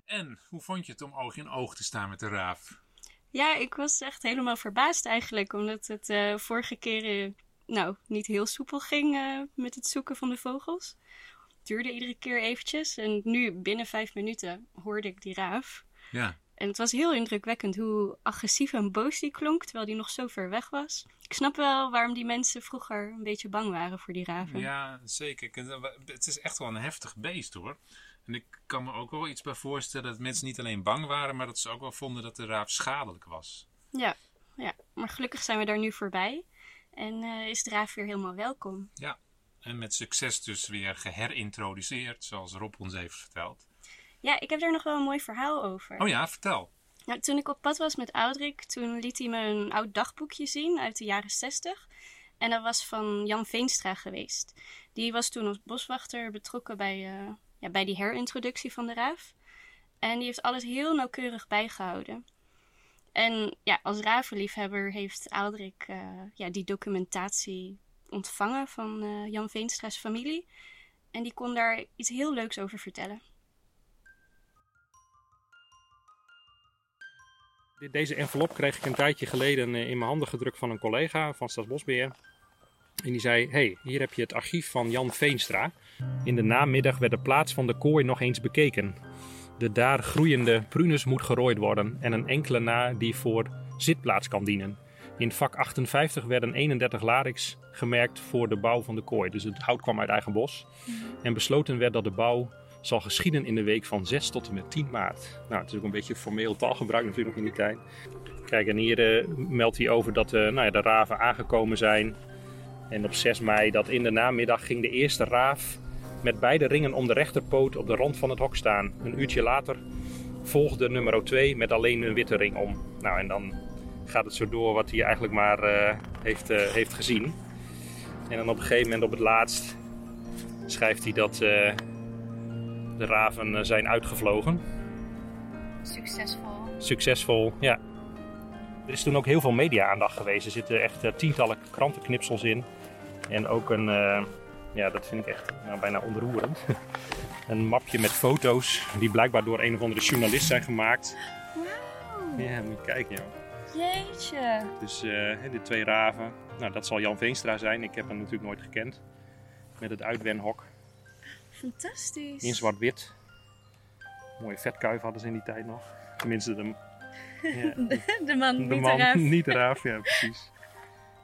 En 0.04 0.38
hoe 0.48 0.60
vond 0.60 0.86
je 0.86 0.92
het 0.92 1.02
om 1.02 1.14
oog 1.14 1.36
in 1.36 1.48
oog 1.48 1.74
te 1.74 1.84
staan 1.84 2.08
met 2.08 2.18
de 2.18 2.28
raaf? 2.28 2.78
Ja, 3.30 3.56
ik 3.56 3.74
was 3.74 4.00
echt 4.00 4.22
helemaal 4.22 4.56
verbaasd 4.56 5.06
eigenlijk, 5.06 5.52
omdat 5.52 5.86
het 5.86 6.08
eh, 6.08 6.36
vorige 6.36 6.76
keren 6.76 7.36
nou, 7.66 7.96
niet 8.06 8.26
heel 8.26 8.46
soepel 8.46 8.80
ging 8.80 9.16
eh, 9.16 9.40
met 9.54 9.74
het 9.74 9.86
zoeken 9.86 10.16
van 10.16 10.28
de 10.28 10.36
vogels. 10.36 10.96
Het 11.58 11.66
duurde 11.66 11.92
iedere 11.92 12.14
keer 12.14 12.42
eventjes 12.42 12.96
en 12.96 13.20
nu 13.24 13.52
binnen 13.52 13.86
vijf 13.86 14.14
minuten 14.14 14.66
hoorde 14.82 15.08
ik 15.08 15.22
die 15.22 15.34
raaf. 15.34 15.84
Ja, 16.10 16.38
En 16.60 16.68
het 16.68 16.76
was 16.76 16.92
heel 16.92 17.14
indrukwekkend 17.14 17.76
hoe 17.76 18.18
agressief 18.22 18.72
en 18.72 18.92
boos 18.92 19.20
die 19.20 19.30
klonk, 19.30 19.64
terwijl 19.64 19.86
die 19.86 19.94
nog 19.94 20.10
zo 20.10 20.26
ver 20.26 20.48
weg 20.48 20.70
was. 20.70 21.06
Ik 21.22 21.32
snap 21.32 21.56
wel 21.56 21.90
waarom 21.90 22.14
die 22.14 22.24
mensen 22.24 22.62
vroeger 22.62 23.12
een 23.12 23.22
beetje 23.22 23.48
bang 23.48 23.70
waren 23.70 23.98
voor 23.98 24.14
die 24.14 24.24
raven. 24.24 24.58
Ja, 24.58 25.00
zeker. 25.04 25.50
Het 26.04 26.26
is 26.26 26.40
echt 26.40 26.58
wel 26.58 26.68
een 26.68 26.74
heftig 26.74 27.16
beest 27.16 27.54
hoor. 27.54 27.78
En 28.26 28.34
ik 28.34 28.62
kan 28.66 28.84
me 28.84 28.92
ook 28.92 29.10
wel 29.10 29.28
iets 29.28 29.40
bij 29.40 29.54
voorstellen 29.54 30.10
dat 30.10 30.20
mensen 30.20 30.46
niet 30.46 30.58
alleen 30.58 30.82
bang 30.82 31.06
waren, 31.06 31.36
maar 31.36 31.46
dat 31.46 31.58
ze 31.58 31.68
ook 31.68 31.80
wel 31.80 31.92
vonden 31.92 32.22
dat 32.22 32.36
de 32.36 32.46
raaf 32.46 32.70
schadelijk 32.70 33.24
was. 33.24 33.68
Ja, 33.90 34.16
ja. 34.56 34.74
maar 34.94 35.08
gelukkig 35.08 35.42
zijn 35.42 35.58
we 35.58 35.64
daar 35.64 35.78
nu 35.78 35.92
voorbij. 35.92 36.44
En 36.90 37.22
eh, 37.22 37.48
is 37.48 37.62
de 37.62 37.70
raaf 37.70 37.94
weer 37.94 38.04
helemaal 38.04 38.34
welkom. 38.34 38.90
Ja. 38.94 39.18
En 39.60 39.78
met 39.78 39.94
succes 39.94 40.42
dus 40.42 40.68
weer 40.68 40.96
geherintroduceerd, 40.96 42.24
zoals 42.24 42.52
Rob 42.52 42.74
ons 42.78 42.94
heeft 42.94 43.16
verteld. 43.16 43.68
Ja, 44.20 44.40
ik 44.40 44.50
heb 44.50 44.60
daar 44.60 44.72
nog 44.72 44.82
wel 44.82 44.96
een 44.96 45.02
mooi 45.02 45.20
verhaal 45.20 45.64
over. 45.64 46.00
Oh 46.00 46.08
ja, 46.08 46.28
vertel. 46.28 46.70
Nou, 47.04 47.20
toen 47.20 47.38
ik 47.38 47.48
op 47.48 47.60
pad 47.60 47.76
was 47.76 47.96
met 47.96 48.10
Audrik, 48.10 48.64
toen 48.64 48.98
liet 48.98 49.18
hij 49.18 49.28
me 49.28 49.38
een 49.38 49.72
oud 49.72 49.94
dagboekje 49.94 50.46
zien 50.46 50.78
uit 50.78 50.98
de 50.98 51.04
jaren 51.04 51.30
60. 51.30 51.88
En 52.38 52.50
dat 52.50 52.62
was 52.62 52.86
van 52.86 53.26
Jan 53.26 53.46
Veenstra 53.46 53.94
geweest. 53.94 54.60
Die 54.92 55.12
was 55.12 55.28
toen 55.28 55.46
als 55.46 55.62
boswachter 55.64 56.30
betrokken 56.30 56.76
bij, 56.76 57.06
eh, 57.06 57.32
ja, 57.58 57.68
bij 57.68 57.84
die 57.84 57.96
herintroductie 57.96 58.72
van 58.72 58.86
de 58.86 58.94
raaf. 58.94 59.34
En 59.98 60.16
die 60.16 60.26
heeft 60.26 60.42
alles 60.42 60.62
heel 60.62 60.94
nauwkeurig 60.94 61.46
bijgehouden. 61.46 62.26
En 63.12 63.56
ja, 63.62 63.80
als 63.82 64.00
ravenliefhebber 64.00 64.92
heeft 64.92 65.30
Audrik 65.30 65.84
eh, 65.86 66.22
ja, 66.34 66.50
die 66.50 66.64
documentatie 66.64 67.78
ontvangen 68.08 68.68
van 68.68 69.02
eh, 69.02 69.32
Jan 69.32 69.50
Veenstra's 69.50 69.96
familie. 69.96 70.46
En 71.10 71.22
die 71.22 71.34
kon 71.34 71.54
daar 71.54 71.84
iets 71.96 72.08
heel 72.08 72.32
leuks 72.32 72.58
over 72.58 72.78
vertellen. 72.78 73.22
Deze 77.88 78.14
envelop 78.14 78.54
kreeg 78.54 78.76
ik 78.76 78.86
een 78.86 78.94
tijdje 78.94 79.26
geleden 79.26 79.74
eh, 79.74 79.88
in 79.88 79.98
mijn 79.98 80.10
handen 80.10 80.28
gedrukt 80.28 80.58
van 80.58 80.70
een 80.70 80.78
collega 80.78 81.32
van 81.32 81.48
Staatsbosbeheer. 81.48 82.10
En 83.04 83.10
die 83.10 83.20
zei, 83.20 83.48
hey, 83.50 83.76
hier 83.82 84.00
heb 84.00 84.12
je 84.12 84.22
het 84.22 84.32
archief 84.32 84.70
van 84.70 84.90
Jan 84.90 85.10
Veenstra. 85.10 85.72
In 86.24 86.36
de 86.36 86.42
namiddag 86.42 86.98
werd 86.98 87.12
de 87.12 87.18
plaats 87.18 87.54
van 87.54 87.66
de 87.66 87.78
kooi 87.78 88.04
nog 88.04 88.20
eens 88.20 88.40
bekeken. 88.40 88.94
De 89.58 89.72
daar 89.72 90.02
groeiende 90.02 90.64
prunus 90.68 91.04
moet 91.04 91.22
gerooid 91.22 91.58
worden 91.58 91.96
en 92.00 92.12
een 92.12 92.28
enkele 92.28 92.60
na 92.60 92.92
die 92.92 93.16
voor 93.16 93.46
zitplaats 93.76 94.28
kan 94.28 94.44
dienen. 94.44 94.78
In 95.18 95.32
vak 95.32 95.56
58 95.56 96.24
werden 96.24 96.54
31 96.54 97.02
larix 97.02 97.56
gemerkt 97.72 98.20
voor 98.20 98.48
de 98.48 98.56
bouw 98.56 98.82
van 98.82 98.94
de 98.94 99.02
kooi. 99.02 99.30
Dus 99.30 99.44
het 99.44 99.58
hout 99.58 99.80
kwam 99.80 100.00
uit 100.00 100.08
eigen 100.08 100.32
bos. 100.32 100.66
En 101.22 101.34
besloten 101.34 101.78
werd 101.78 101.92
dat 101.92 102.04
de 102.04 102.10
bouw 102.10 102.50
zal 102.80 103.00
geschieden 103.00 103.44
in 103.44 103.54
de 103.54 103.62
week 103.62 103.84
van 103.84 104.06
6 104.06 104.30
tot 104.30 104.48
en 104.48 104.54
met 104.54 104.70
10 104.70 104.88
maart. 104.90 105.40
Nou, 105.48 105.60
het 105.60 105.70
is 105.70 105.78
ook 105.78 105.84
een 105.84 105.90
beetje 105.90 106.14
formeel 106.14 106.56
taalgebruik 106.56 107.04
natuurlijk 107.04 107.36
in 107.36 107.42
die 107.42 107.52
tijd. 107.52 107.78
Kijk, 108.46 108.66
en 108.66 108.76
hier 108.76 109.18
eh, 109.18 109.26
meldt 109.36 109.78
hij 109.78 109.88
over 109.88 110.12
dat 110.12 110.32
eh, 110.32 110.40
nou 110.40 110.64
ja, 110.64 110.70
de 110.70 110.80
raven 110.80 111.18
aangekomen 111.18 111.76
zijn. 111.76 112.14
En 112.88 113.04
op 113.04 113.14
6 113.14 113.40
mei, 113.40 113.70
dat 113.70 113.88
in 113.88 114.02
de 114.02 114.10
namiddag, 114.10 114.66
ging 114.66 114.82
de 114.82 114.90
eerste 114.90 115.24
raaf 115.24 115.78
met 116.22 116.40
beide 116.40 116.66
ringen 116.66 116.92
om 116.92 117.06
de 117.06 117.12
rechterpoot 117.12 117.76
op 117.76 117.86
de 117.86 117.94
rand 117.94 118.16
van 118.16 118.30
het 118.30 118.38
hok 118.38 118.56
staan. 118.56 118.92
Een 119.02 119.20
uurtje 119.20 119.42
later 119.42 119.76
volgde 120.42 120.88
nummer 120.88 121.24
2 121.24 121.56
met 121.56 121.72
alleen 121.72 122.02
een 122.02 122.14
witte 122.14 122.36
ring 122.36 122.56
om. 122.56 122.82
Nou, 123.00 123.18
en 123.18 123.28
dan 123.28 123.54
gaat 124.04 124.24
het 124.24 124.34
zo 124.34 124.48
door 124.48 124.74
wat 124.74 124.90
hij 124.90 125.02
eigenlijk 125.02 125.32
maar 125.32 125.62
eh, 125.62 125.96
heeft, 126.22 126.48
heeft 126.48 126.94
gezien. 126.94 127.34
En 128.28 128.36
dan 128.36 128.48
op 128.48 128.56
een 128.56 128.62
gegeven 128.62 128.84
moment, 128.84 129.02
op 129.02 129.10
het 129.10 129.20
laatst, 129.20 129.76
schrijft 130.66 131.04
hij 131.04 131.12
dat 131.12 131.42
de 133.00 133.06
raven 133.06 133.56
eh, 133.56 133.62
zijn 133.62 133.88
uitgevlogen. 133.88 134.60
Succesvol. 135.82 136.50
Succesvol, 136.78 137.52
ja. 137.60 137.78
Er 138.86 138.92
is 138.92 139.02
toen 139.02 139.16
ook 139.16 139.26
heel 139.26 139.40
veel 139.40 139.52
media-aandacht 139.52 140.16
geweest. 140.16 140.46
Er 140.46 140.52
zitten 140.52 140.82
echt 140.82 141.04
eh, 141.04 141.12
tientallen 141.12 141.58
krantenknipsels 141.70 142.42
in. 142.42 142.64
En 143.28 143.46
ook 143.46 143.70
een, 143.70 143.88
eh, 143.88 144.24
ja, 144.72 144.90
dat 144.90 145.06
vind 145.06 145.26
ik 145.26 145.32
echt 145.32 145.52
nou, 145.66 145.80
bijna 145.80 145.98
ontroerend. 145.98 146.64
een 147.48 147.66
mapje 147.66 147.98
met 147.98 148.12
foto's 148.12 148.86
die 148.98 149.10
blijkbaar 149.10 149.44
door 149.44 149.60
een 149.62 149.74
of 149.74 149.80
andere 149.80 150.00
journalist 150.00 150.46
zijn 150.46 150.62
gemaakt. 150.62 151.16
Ja, 152.36 152.62
moet 152.62 152.78
je 152.78 152.92
kijken, 152.92 153.16
joh. 153.16 153.24
Jeetje. 153.74 154.62
Dus 154.80 155.00
de 155.00 155.60
twee 155.62 155.84
raven. 155.84 156.32
Nou, 156.58 156.72
dat 156.72 156.86
zal 156.86 157.00
Jan 157.00 157.18
Veenstra 157.18 157.58
zijn. 157.58 157.82
Ik 157.82 157.94
heb 157.94 158.08
hem 158.08 158.16
natuurlijk 158.16 158.44
nooit 158.44 158.60
gekend. 158.60 159.00
Met 159.80 159.90
het 159.90 160.02
uitwenhok 160.02 160.64
Fantastisch. 161.60 162.42
in 162.42 162.54
zwart-wit. 162.54 163.14
Mooie 164.40 164.58
vetkuif 164.58 165.00
hadden 165.00 165.20
ze 165.20 165.26
in 165.26 165.32
die 165.32 165.42
tijd 165.42 165.66
nog. 165.66 165.82
Tenminste, 166.16 166.54
de, 166.54 166.62
ja, 167.42 167.74
De 168.24 168.34
man, 168.36 168.56
de 168.56 168.62
niet 168.64 168.80
man, 168.80 168.96
de 168.96 169.02
raaf. 169.02 169.14
niet 169.34 169.44
de 169.44 169.52
raaf. 169.52 169.82
Ja, 169.82 170.00
precies. 170.00 170.50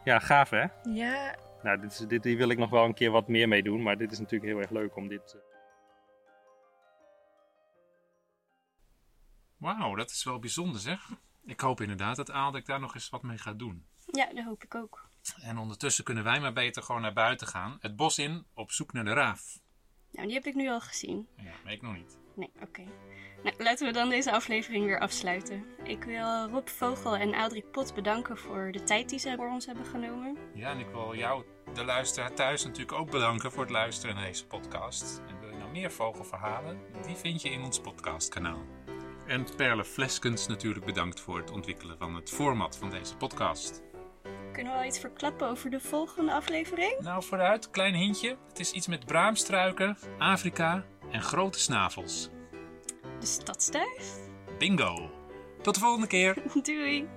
Ja, 0.05 0.19
gaaf 0.19 0.51
hè? 0.51 0.65
Ja, 0.83 1.35
Nou, 1.63 1.81
dit, 1.81 1.93
is, 1.93 1.99
dit, 1.99 2.25
hier 2.25 2.37
wil 2.37 2.49
ik 2.49 2.59
nog 2.59 2.71
wel 2.71 2.85
een 2.85 2.95
keer 2.95 3.11
wat 3.11 3.29
meer 3.29 3.49
mee 3.49 3.63
doen. 3.63 3.83
Maar 3.83 3.97
dit 3.99 4.13
is 4.13 4.19
natuurlijk 4.19 4.53
heel 4.53 4.61
erg 4.61 4.71
leuk 4.71 4.97
om 4.97 5.09
dit... 5.09 5.35
eh, 5.35 5.41
Wauw, 9.57 9.95
dat 9.95 10.11
is 10.11 10.25
wel 10.25 10.39
bijzonder 10.39 10.81
zeg. 10.81 11.09
Ik 11.45 11.61
hoop 11.61 11.81
inderdaad 11.81 12.17
dat 12.17 12.31
Aaldek 12.31 12.67
daar 12.67 12.81
nog 12.81 12.95
eens 12.95 13.09
wat 13.09 13.23
mee 13.23 13.39
gaat 13.39 13.59
doen. 13.59 13.87
ja, 14.13 14.33
dat 14.35 14.45
hoop 14.45 14.65
ik 14.65 14.75
ook. 14.75 15.09
En 15.43 15.59
ondertussen 15.59 16.05
kunnen 16.05 16.25
wij 16.25 16.41
maar 16.41 16.53
beter 16.53 16.83
gewoon 16.83 17.01
naar 17.03 17.13
buiten 17.13 17.47
gaan. 17.47 17.77
Het 17.81 17.97
bos 17.97 18.19
in, 18.19 18.47
op 18.55 18.71
zoek 18.73 18.93
naar 18.93 19.05
de 19.05 19.13
raaf. 19.13 19.59
Nou, 20.17 20.29
die 20.29 20.37
heb 20.37 20.47
ik 20.47 20.55
nu 20.55 20.69
al 20.69 20.81
gezien. 20.81 21.29
Ja, 21.37 21.53
maar 21.65 21.73
ik 21.73 21.83
nog 21.83 21.97
niet. 21.97 22.19
Nee, 22.35 22.51
oké. 22.63 22.83
Nou, 23.43 23.55
laten 23.59 23.87
we 23.87 23.93
dan 23.93 24.09
deze 24.09 24.33
aflevering 24.33 24.85
weer 24.85 25.01
afsluiten. 25.01 25.65
Ik 25.83 26.05
wil 26.05 26.49
Rob 26.49 26.67
Vogel 26.69 27.17
en 27.17 27.35
Audrik 27.35 27.71
Pot 27.71 27.95
bedanken 27.95 28.39
voor 28.39 28.73
de 28.73 28.83
tijd 28.83 29.09
die 29.09 29.19
ze 29.19 29.35
voor 29.37 29.49
ons 29.49 29.67
hebben 29.67 29.87
genomen. 29.87 30.37
Ja, 30.55 30.71
en 30.71 30.79
ik 30.79 30.89
wil 30.93 31.15
jou, 31.15 31.45
de 31.75 31.85
luisteraar 31.85 32.35
thuis, 32.35 32.65
natuurlijk 32.65 32.99
ook 32.99 33.11
bedanken 33.11 33.53
voor 33.53 33.63
het 33.63 33.73
luisteren 33.73 34.15
naar 34.15 34.25
deze 34.25 34.47
podcast. 34.47 35.23
En 35.29 35.41
wil 35.41 35.51
je 35.51 35.57
nou 35.57 35.71
meer 35.71 35.93
vogelverhalen? 35.93 36.81
Die 37.07 37.17
vind 37.17 37.43
je 37.43 37.51
in 37.51 37.63
ons 37.63 37.81
podcastkanaal. 37.81 38.65
En 39.27 39.47
Perle 39.57 39.85
Fleskens 39.85 40.47
natuurlijk 40.47 40.85
bedankt 40.85 41.21
voor 41.21 41.39
het 41.39 41.51
ontwikkelen 41.51 41.99
van 41.99 42.15
het 42.15 42.31
format 42.31 42.79
van 42.79 42.91
deze 42.91 43.17
podcast. 43.17 43.83
Kunnen 44.57 44.75
we 44.75 44.79
al 44.79 44.87
iets 44.87 44.99
verklappen 44.99 45.49
over 45.49 45.71
de 45.71 45.81
volgende 45.81 46.33
aflevering? 46.33 47.01
Nou, 47.01 47.25
vooruit, 47.25 47.71
klein 47.71 47.95
hintje. 47.95 48.39
Het 48.49 48.59
is 48.59 48.73
iets 48.73 48.87
met 48.87 49.07
braamstruiken, 49.07 49.99
Afrika 50.19 50.87
en 51.11 51.23
grote 51.23 51.59
snavels. 51.59 52.29
De 53.21 53.27
stadstuif? 53.27 54.19
Bingo! 54.59 55.11
Tot 55.63 55.75
de 55.75 55.81
volgende 55.81 56.07
keer! 56.07 56.43
Doei! 56.63 57.09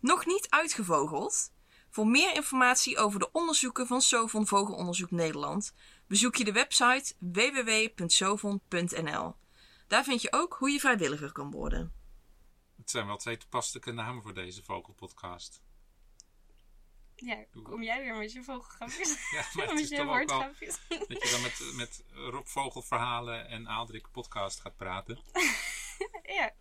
Nog 0.00 0.26
niet 0.26 0.50
uitgevogeld? 0.50 1.52
Voor 1.88 2.06
meer 2.06 2.34
informatie 2.34 2.98
over 2.98 3.20
de 3.20 3.32
onderzoeken 3.32 3.86
van 3.86 4.00
Sovon 4.00 4.46
Vogelonderzoek 4.46 5.10
Nederland 5.10 5.74
bezoek 6.06 6.36
je 6.36 6.44
de 6.44 6.52
website 6.52 7.14
www.sovon.nl. 7.18 9.34
Daar 9.86 10.04
vind 10.04 10.22
je 10.22 10.32
ook 10.32 10.54
hoe 10.54 10.70
je 10.70 10.80
vrijwilliger 10.80 11.32
kan 11.32 11.50
worden. 11.50 11.92
Het 12.76 12.90
zijn 12.90 13.06
wel 13.06 13.16
twee 13.16 13.36
toepasselijke 13.36 13.92
namen 13.92 14.22
voor 14.22 14.34
deze 14.34 14.62
vogelpodcast. 14.62 15.62
Ja, 17.20 17.44
kom 17.62 17.82
jij 17.82 18.00
weer 18.00 18.14
met 18.14 18.32
je 18.32 18.42
vogelgrapjes? 18.42 19.16
Ja, 19.36 19.44
maar 19.52 19.74
met 19.80 19.88
je 19.88 20.04
woordgrapjes. 20.04 20.78
dat 20.88 21.08
je 21.08 21.28
dan 21.30 21.42
met, 21.42 21.72
met 21.76 22.04
Rob 22.12 22.46
Vogelverhalen 22.46 23.48
en 23.48 23.68
Aaldrik 23.68 24.10
podcast 24.12 24.60
gaat 24.60 24.76
praten. 24.76 25.18
ja, 26.38 26.52